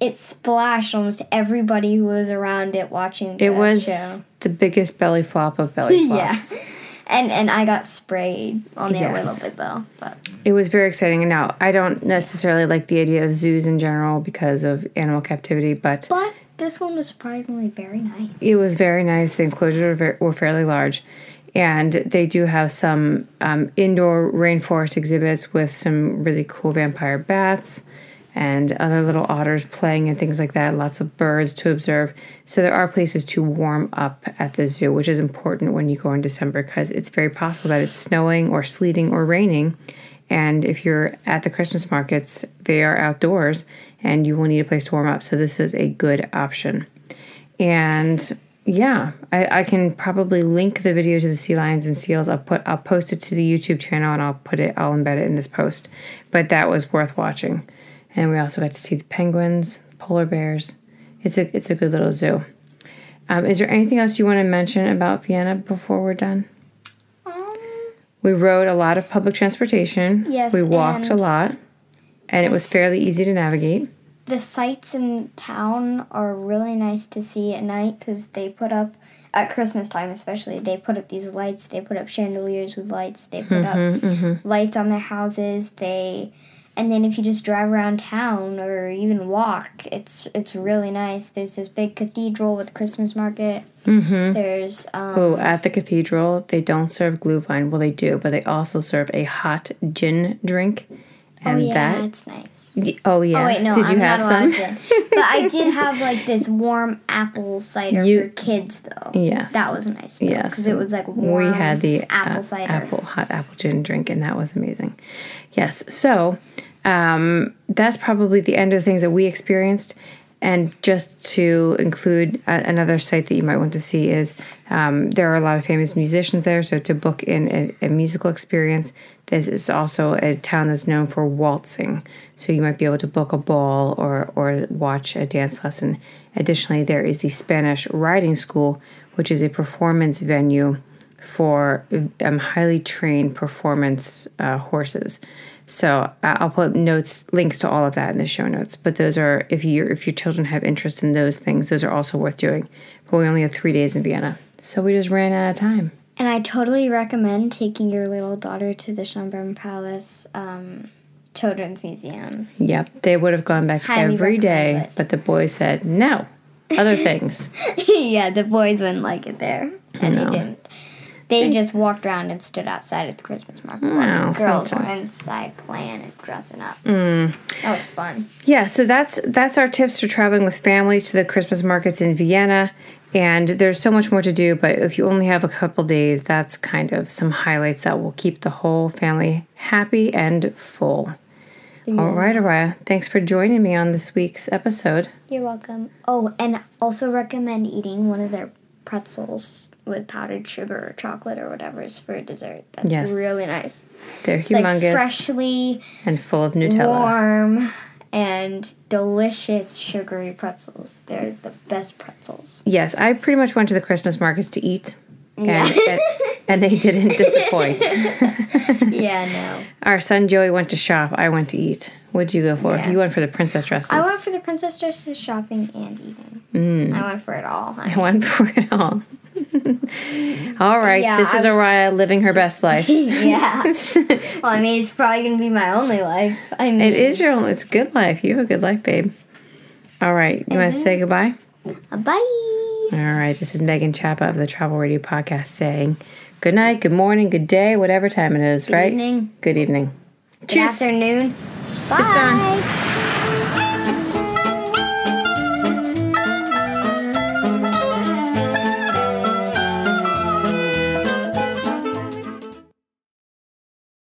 it 0.00 0.16
splashed 0.16 0.94
almost 0.94 1.22
everybody 1.30 1.96
who 1.96 2.04
was 2.04 2.30
around 2.30 2.74
it 2.74 2.90
watching. 2.90 3.38
it 3.40 3.54
was 3.54 3.84
show. 3.84 4.22
the 4.40 4.48
biggest 4.48 4.98
belly 4.98 5.22
flop 5.22 5.58
of 5.58 5.74
belly 5.74 6.06
flops. 6.08 6.56
yeah 6.56 6.64
and 7.06 7.30
and 7.30 7.50
I 7.50 7.64
got 7.64 7.86
sprayed 7.86 8.62
only 8.76 8.98
yes. 9.00 9.24
a 9.24 9.30
little 9.30 9.48
bit 9.48 9.56
though. 9.56 9.84
But 10.00 10.18
it 10.44 10.52
was 10.52 10.68
very 10.68 10.88
exciting. 10.88 11.22
And 11.22 11.28
now 11.28 11.54
I 11.60 11.72
don't 11.72 12.04
necessarily 12.04 12.66
like 12.66 12.86
the 12.86 13.00
idea 13.00 13.24
of 13.24 13.34
zoos 13.34 13.66
in 13.66 13.78
general 13.78 14.20
because 14.20 14.64
of 14.64 14.86
animal 14.96 15.20
captivity, 15.20 15.74
but 15.74 16.06
but 16.08 16.34
this 16.56 16.80
one 16.80 16.96
was 16.96 17.08
surprisingly 17.08 17.68
very 17.68 17.98
nice. 17.98 18.40
It 18.40 18.56
was 18.56 18.76
very 18.76 19.04
nice. 19.04 19.36
The 19.36 19.44
enclosures 19.44 19.98
were, 19.98 20.16
were 20.20 20.32
fairly 20.32 20.64
large. 20.64 21.04
And 21.56 21.92
they 21.92 22.26
do 22.26 22.46
have 22.46 22.72
some 22.72 23.28
um, 23.40 23.70
indoor 23.76 24.32
rainforest 24.32 24.96
exhibits 24.96 25.52
with 25.52 25.70
some 25.70 26.24
really 26.24 26.44
cool 26.48 26.72
vampire 26.72 27.16
bats 27.16 27.84
and 28.34 28.72
other 28.72 29.02
little 29.02 29.26
otters 29.28 29.64
playing 29.64 30.08
and 30.08 30.18
things 30.18 30.38
like 30.38 30.54
that, 30.54 30.76
lots 30.76 31.00
of 31.00 31.16
birds 31.16 31.54
to 31.54 31.70
observe. 31.70 32.12
So 32.44 32.62
there 32.62 32.74
are 32.74 32.88
places 32.88 33.24
to 33.26 33.42
warm 33.42 33.88
up 33.92 34.24
at 34.38 34.54
the 34.54 34.66
zoo, 34.66 34.92
which 34.92 35.08
is 35.08 35.20
important 35.20 35.72
when 35.72 35.88
you 35.88 35.96
go 35.96 36.12
in 36.12 36.20
December 36.20 36.62
because 36.62 36.90
it's 36.90 37.10
very 37.10 37.30
possible 37.30 37.68
that 37.68 37.82
it's 37.82 37.94
snowing 37.94 38.50
or 38.50 38.64
sleeting 38.64 39.12
or 39.12 39.24
raining. 39.24 39.76
And 40.28 40.64
if 40.64 40.84
you're 40.84 41.16
at 41.26 41.44
the 41.44 41.50
Christmas 41.50 41.90
markets, 41.90 42.44
they 42.60 42.82
are 42.82 42.96
outdoors 42.96 43.66
and 44.02 44.26
you 44.26 44.36
will 44.36 44.46
need 44.46 44.60
a 44.60 44.64
place 44.64 44.84
to 44.86 44.92
warm 44.92 45.06
up. 45.06 45.22
So 45.22 45.36
this 45.36 45.60
is 45.60 45.74
a 45.74 45.88
good 45.88 46.28
option. 46.32 46.86
And 47.60 48.36
yeah, 48.64 49.12
I, 49.30 49.60
I 49.60 49.64
can 49.64 49.94
probably 49.94 50.42
link 50.42 50.82
the 50.82 50.94
video 50.94 51.20
to 51.20 51.28
the 51.28 51.36
sea 51.36 51.54
lions 51.54 51.86
and 51.86 51.96
seals. 51.96 52.28
I'll 52.28 52.38
put 52.38 52.62
I'll 52.66 52.78
post 52.78 53.12
it 53.12 53.20
to 53.22 53.34
the 53.34 53.54
YouTube 53.54 53.78
channel 53.78 54.12
and 54.12 54.22
I'll 54.22 54.40
put 54.42 54.58
it 54.58 54.74
I'll 54.76 54.92
embed 54.92 55.18
it 55.18 55.26
in 55.26 55.36
this 55.36 55.46
post. 55.46 55.88
But 56.30 56.48
that 56.48 56.68
was 56.68 56.92
worth 56.92 57.16
watching. 57.16 57.68
And 58.16 58.30
we 58.30 58.38
also 58.38 58.60
got 58.60 58.72
to 58.72 58.80
see 58.80 58.96
the 58.96 59.04
penguins, 59.04 59.80
polar 59.98 60.26
bears. 60.26 60.76
It's 61.22 61.38
a 61.38 61.54
it's 61.56 61.70
a 61.70 61.74
good 61.74 61.92
little 61.92 62.12
zoo. 62.12 62.44
Um, 63.28 63.46
is 63.46 63.58
there 63.58 63.70
anything 63.70 63.98
else 63.98 64.18
you 64.18 64.26
want 64.26 64.38
to 64.38 64.44
mention 64.44 64.86
about 64.86 65.24
Vienna 65.24 65.54
before 65.54 66.02
we're 66.02 66.14
done? 66.14 66.44
Um, 67.24 67.56
we 68.22 68.32
rode 68.32 68.68
a 68.68 68.74
lot 68.74 68.98
of 68.98 69.08
public 69.08 69.34
transportation. 69.34 70.26
Yes, 70.28 70.52
we 70.52 70.62
walked 70.62 71.08
a 71.08 71.16
lot, 71.16 71.56
and 72.28 72.44
it 72.44 72.52
was 72.52 72.66
fairly 72.66 73.00
easy 73.00 73.24
to 73.24 73.32
navigate. 73.32 73.88
The 74.26 74.38
sights 74.38 74.94
in 74.94 75.30
town 75.36 76.06
are 76.10 76.34
really 76.34 76.74
nice 76.74 77.06
to 77.08 77.22
see 77.22 77.54
at 77.54 77.62
night 77.62 77.98
because 77.98 78.28
they 78.28 78.48
put 78.48 78.72
up 78.72 78.94
at 79.34 79.50
Christmas 79.50 79.88
time, 79.88 80.10
especially. 80.10 80.58
They 80.60 80.76
put 80.76 80.96
up 80.96 81.08
these 81.08 81.28
lights. 81.28 81.66
They 81.66 81.80
put 81.80 81.96
up 81.96 82.08
chandeliers 82.08 82.76
with 82.76 82.90
lights. 82.90 83.26
They 83.26 83.42
put 83.42 83.64
mm-hmm, 83.64 84.06
up 84.06 84.12
mm-hmm. 84.12 84.48
lights 84.48 84.76
on 84.76 84.88
their 84.88 84.98
houses. 84.98 85.70
They 85.70 86.32
and 86.76 86.90
then 86.90 87.04
if 87.04 87.16
you 87.16 87.22
just 87.22 87.44
drive 87.44 87.70
around 87.70 88.00
town 88.00 88.58
or 88.58 88.90
even 88.90 89.28
walk, 89.28 89.86
it's 89.92 90.26
it's 90.34 90.54
really 90.56 90.90
nice. 90.90 91.28
There's 91.28 91.56
this 91.56 91.68
big 91.68 91.94
cathedral 91.94 92.56
with 92.56 92.74
Christmas 92.74 93.14
market. 93.14 93.64
Mm-hmm. 93.84 94.32
There's 94.32 94.86
um, 94.92 95.18
oh 95.18 95.36
at 95.36 95.62
the 95.62 95.70
cathedral 95.70 96.44
they 96.48 96.60
don't 96.60 96.88
serve 96.88 97.20
glühwein. 97.20 97.70
Well, 97.70 97.78
they 97.78 97.90
do, 97.90 98.18
but 98.18 98.30
they 98.30 98.42
also 98.42 98.80
serve 98.80 99.10
a 99.14 99.24
hot 99.24 99.70
gin 99.92 100.40
drink, 100.44 100.86
oh, 100.90 100.96
and 101.42 101.62
oh, 101.62 101.64
yeah, 101.64 101.74
that 101.74 102.02
that's 102.02 102.26
nice. 102.26 102.46
Oh 103.04 103.22
yeah. 103.22 103.42
Oh 103.42 103.46
wait, 103.46 103.62
no, 103.62 103.72
did 103.72 103.84
I'm 103.84 103.92
you 103.92 103.98
have 104.00 104.20
some? 104.20 104.50
but 105.10 105.18
I 105.18 105.46
did 105.48 105.72
have 105.72 106.00
like 106.00 106.26
this 106.26 106.48
warm 106.48 107.00
apple 107.08 107.60
cider 107.60 108.02
you, 108.04 108.22
for 108.22 108.28
kids 108.30 108.82
though. 108.82 109.12
Yes, 109.14 109.52
that 109.52 109.72
was 109.72 109.86
nice. 109.86 110.18
Though, 110.18 110.26
yes, 110.26 110.50
because 110.50 110.66
it 110.66 110.74
was 110.74 110.92
like 110.92 111.06
warm. 111.06 111.52
We 111.52 111.56
had 111.56 111.80
the 111.82 112.02
apple 112.10 112.38
uh, 112.38 112.42
cider, 112.42 112.72
apple 112.72 113.02
hot 113.02 113.30
apple 113.30 113.54
gin 113.54 113.84
drink, 113.84 114.10
and 114.10 114.22
that 114.24 114.36
was 114.36 114.56
amazing. 114.56 114.98
Yes, 115.52 115.84
so 115.94 116.38
um, 116.84 117.54
that's 117.68 117.96
probably 117.96 118.40
the 118.40 118.56
end 118.56 118.72
of 118.72 118.80
the 118.80 118.84
things 118.84 119.02
that 119.02 119.10
we 119.10 119.24
experienced. 119.26 119.94
And 120.44 120.80
just 120.82 121.24
to 121.36 121.74
include 121.78 122.36
a, 122.46 122.68
another 122.68 122.98
site 122.98 123.28
that 123.28 123.34
you 123.34 123.42
might 123.42 123.56
want 123.56 123.72
to 123.72 123.80
see 123.80 124.10
is 124.10 124.34
um, 124.68 125.10
there 125.12 125.32
are 125.32 125.36
a 125.36 125.40
lot 125.40 125.56
of 125.56 125.64
famous 125.64 125.96
musicians 125.96 126.44
there. 126.44 126.62
So 126.62 126.78
to 126.80 126.94
book 126.94 127.22
in 127.22 127.50
a, 127.50 127.86
a, 127.86 127.88
musical 127.88 128.28
experience, 128.28 128.92
this 129.26 129.48
is 129.48 129.70
also 129.70 130.14
a 130.16 130.36
town 130.36 130.68
that's 130.68 130.86
known 130.86 131.06
for 131.06 131.24
waltzing. 131.26 132.06
So 132.36 132.52
you 132.52 132.60
might 132.60 132.76
be 132.76 132.84
able 132.84 132.98
to 132.98 133.06
book 133.06 133.32
a 133.32 133.38
ball 133.38 133.94
or 133.96 134.30
or 134.36 134.66
watch 134.68 135.16
a 135.16 135.24
dance 135.24 135.64
lesson. 135.64 135.98
Additionally, 136.36 136.82
there 136.82 137.02
is 137.02 137.18
the 137.18 137.30
Spanish 137.30 137.88
Riding 137.88 138.34
School, 138.34 138.82
which 139.14 139.30
is 139.30 139.42
a 139.42 139.48
performance 139.48 140.20
venue 140.20 140.76
for 141.24 141.86
um, 142.20 142.38
highly 142.38 142.80
trained 142.80 143.34
performance 143.34 144.28
uh, 144.38 144.58
horses. 144.58 145.20
So 145.66 146.12
I'll 146.22 146.50
put 146.50 146.74
notes, 146.74 147.24
links 147.32 147.58
to 147.60 147.70
all 147.70 147.86
of 147.86 147.94
that 147.94 148.10
in 148.10 148.18
the 148.18 148.26
show 148.26 148.46
notes. 148.48 148.76
But 148.76 148.96
those 148.96 149.16
are 149.16 149.46
if 149.48 149.64
you 149.64 149.86
if 149.86 150.06
your 150.06 150.14
children 150.14 150.46
have 150.46 150.62
interest 150.62 151.02
in 151.02 151.12
those 151.12 151.38
things, 151.38 151.68
those 151.68 151.82
are 151.82 151.90
also 151.90 152.18
worth 152.18 152.36
doing. 152.36 152.68
But 153.10 153.18
we 153.18 153.26
only 153.26 153.42
have 153.42 153.52
three 153.52 153.72
days 153.72 153.96
in 153.96 154.02
Vienna, 154.02 154.38
so 154.60 154.82
we 154.82 154.92
just 154.92 155.10
ran 155.10 155.32
out 155.32 155.50
of 155.50 155.56
time. 155.56 155.92
And 156.16 156.28
I 156.28 156.40
totally 156.40 156.88
recommend 156.88 157.50
taking 157.52 157.90
your 157.90 158.08
little 158.08 158.36
daughter 158.36 158.72
to 158.72 158.94
the 158.94 159.02
Schönbrunn 159.02 159.56
Palace 159.56 160.26
um, 160.34 160.88
Children's 161.34 161.82
Museum. 161.82 162.48
Yep, 162.58 163.02
they 163.02 163.16
would 163.16 163.32
have 163.32 163.44
gone 163.44 163.66
back 163.66 163.82
Highly 163.82 164.14
every 164.14 164.38
day, 164.38 164.76
it. 164.76 164.90
but 164.94 165.08
the 165.08 165.16
boys 165.16 165.52
said 165.52 165.84
no. 165.84 166.26
Other 166.70 166.96
things. 166.96 167.50
yeah, 167.88 168.30
the 168.30 168.44
boys 168.44 168.80
wouldn't 168.80 169.02
like 169.02 169.26
it 169.26 169.38
there, 169.38 169.72
and 169.94 170.14
no. 170.14 170.24
they 170.24 170.30
didn't. 170.30 170.68
They 171.28 171.50
just 171.50 171.74
walked 171.74 172.04
around 172.04 172.30
and 172.30 172.42
stood 172.42 172.66
outside 172.66 173.08
at 173.08 173.18
the 173.18 173.24
Christmas 173.24 173.64
market. 173.64 173.86
Wow, 173.86 174.32
girls 174.32 174.72
were 174.72 174.82
inside 174.82 175.56
playing 175.56 176.02
and 176.02 176.18
dressing 176.18 176.60
up. 176.60 176.82
Mm. 176.84 177.34
That 177.62 177.78
was 177.78 177.86
fun. 177.86 178.28
Yeah, 178.44 178.66
so 178.66 178.84
that's 178.84 179.20
that's 179.26 179.56
our 179.56 179.68
tips 179.68 180.00
for 180.00 180.06
traveling 180.06 180.44
with 180.44 180.58
families 180.58 181.10
to 181.10 181.16
the 181.16 181.24
Christmas 181.24 181.62
markets 181.62 182.00
in 182.00 182.14
Vienna. 182.14 182.72
And 183.14 183.48
there's 183.48 183.78
so 183.78 183.92
much 183.92 184.10
more 184.10 184.22
to 184.22 184.32
do, 184.32 184.56
but 184.56 184.72
if 184.72 184.98
you 184.98 185.06
only 185.08 185.26
have 185.26 185.44
a 185.44 185.48
couple 185.48 185.84
days, 185.84 186.24
that's 186.24 186.56
kind 186.56 186.92
of 186.92 187.12
some 187.12 187.30
highlights 187.30 187.84
that 187.84 188.02
will 188.02 188.14
keep 188.16 188.40
the 188.40 188.50
whole 188.50 188.88
family 188.88 189.46
happy 189.54 190.12
and 190.12 190.52
full. 190.56 191.14
Yeah. 191.86 192.00
All 192.00 192.12
right, 192.12 192.34
Araya. 192.34 192.76
Thanks 192.86 193.08
for 193.08 193.20
joining 193.20 193.62
me 193.62 193.74
on 193.76 193.92
this 193.92 194.16
week's 194.16 194.50
episode. 194.50 195.10
You're 195.28 195.44
welcome. 195.44 195.90
Oh, 196.08 196.34
and 196.40 196.60
also 196.80 197.10
recommend 197.10 197.68
eating 197.68 198.08
one 198.08 198.20
of 198.20 198.32
their 198.32 198.50
pretzels 198.84 199.70
with 199.84 200.08
powdered 200.08 200.48
sugar 200.48 200.76
or 200.76 200.94
chocolate 200.96 201.38
or 201.38 201.48
whatever 201.50 201.82
is 201.82 201.98
for 201.98 202.14
a 202.14 202.22
dessert. 202.22 202.64
That's 202.72 202.90
yes. 202.90 203.10
really 203.10 203.46
nice. 203.46 203.82
They're 204.24 204.40
humongous. 204.40 204.82
Like 204.82 204.92
freshly 204.92 205.82
and 206.04 206.20
full 206.20 206.44
of 206.44 206.54
Nutella. 206.54 206.88
Warm 206.98 207.72
and 208.12 208.70
delicious 208.88 209.74
sugary 209.74 210.32
pretzels. 210.32 211.00
They're 211.06 211.36
the 211.42 211.50
best 211.68 211.98
pretzels. 211.98 212.62
Yes, 212.64 212.94
I 212.94 213.12
pretty 213.12 213.36
much 213.36 213.54
went 213.54 213.68
to 213.68 213.74
the 213.74 213.80
Christmas 213.80 214.20
markets 214.20 214.50
to 214.50 214.64
eat. 214.64 214.96
Yeah. 215.36 215.66
And, 215.66 215.78
and, 215.78 216.00
and 216.46 216.62
they 216.62 216.78
didn't 216.78 217.08
disappoint. 217.18 217.80
yeah, 218.92 219.26
no. 219.26 219.64
Our 219.90 220.00
son 220.00 220.28
Joey 220.28 220.50
went 220.50 220.70
to 220.70 220.76
shop. 220.76 221.12
I 221.16 221.28
went 221.28 221.48
to 221.50 221.56
eat. 221.56 221.92
What'd 222.12 222.32
you 222.32 222.42
go 222.42 222.54
for? 222.54 222.76
Yeah. 222.76 222.90
You 222.90 222.98
went 222.98 223.12
for 223.12 223.20
the 223.20 223.26
princess 223.26 223.66
dresses. 223.66 223.90
I 223.90 224.00
went 224.00 224.20
for 224.20 224.30
the 224.30 224.38
princess 224.38 224.78
dresses, 224.78 225.18
shopping, 225.18 225.70
and 225.74 225.98
eating. 225.98 226.42
Mm. 226.54 226.92
I 226.94 227.10
went 227.10 227.22
for 227.22 227.34
it 227.34 227.44
all. 227.44 227.72
Honey. 227.72 227.94
I 227.94 227.98
went 227.98 228.24
for 228.24 228.46
it 228.56 228.72
all. 228.72 229.02
All 230.60 230.78
right, 230.78 231.02
Yeah, 231.02 231.16
this 231.18 231.28
is 231.34 231.44
I 231.44 231.50
was- 231.50 231.56
Araya 231.56 231.92
living 231.92 232.22
her 232.22 232.32
best 232.32 232.62
life. 232.70 232.88
yeah. 232.88 233.62
Well, 234.42 234.52
I 234.52 234.60
mean, 234.60 234.82
it's 234.82 234.92
probably 234.92 235.22
gonna 235.24 235.38
be 235.38 235.48
my 235.48 235.72
only 235.72 236.02
life. 236.02 236.38
I 236.58 236.70
mean, 236.70 236.80
It 236.80 236.94
is 236.94 237.18
your 237.20 237.32
only. 237.32 237.52
It's 237.52 237.64
good 237.64 237.94
life. 237.94 238.22
You 238.24 238.36
have 238.36 238.44
a 238.44 238.48
good 238.48 238.62
life, 238.62 238.82
babe. 238.82 239.12
All 240.02 240.12
right. 240.12 240.44
You 240.50 240.58
want 240.58 240.72
to 240.74 240.78
say 240.78 240.98
mm-hmm. 240.98 241.34
goodbye? 241.88 242.04
Bye. 242.12 242.90
All 242.92 242.98
right. 243.14 243.36
This 243.38 243.54
is 243.54 243.62
Megan 243.62 243.92
Chapa 243.94 244.28
of 244.28 244.36
the 244.36 244.46
Travel 244.46 244.76
Radio 244.76 244.98
Podcast 244.98 245.46
saying 245.46 245.96
good 246.42 246.54
night, 246.54 246.80
good 246.80 246.92
morning, 246.92 247.30
good 247.30 247.46
day, 247.46 247.76
whatever 247.76 248.10
time 248.10 248.36
it 248.36 248.42
is, 248.42 248.66
Good 248.66 248.74
right? 248.74 248.92
evening. 248.92 249.32
Good 249.40 249.56
evening. 249.56 249.90
Good 250.46 250.58
afternoon. 250.58 251.34
Bye. 251.88 252.80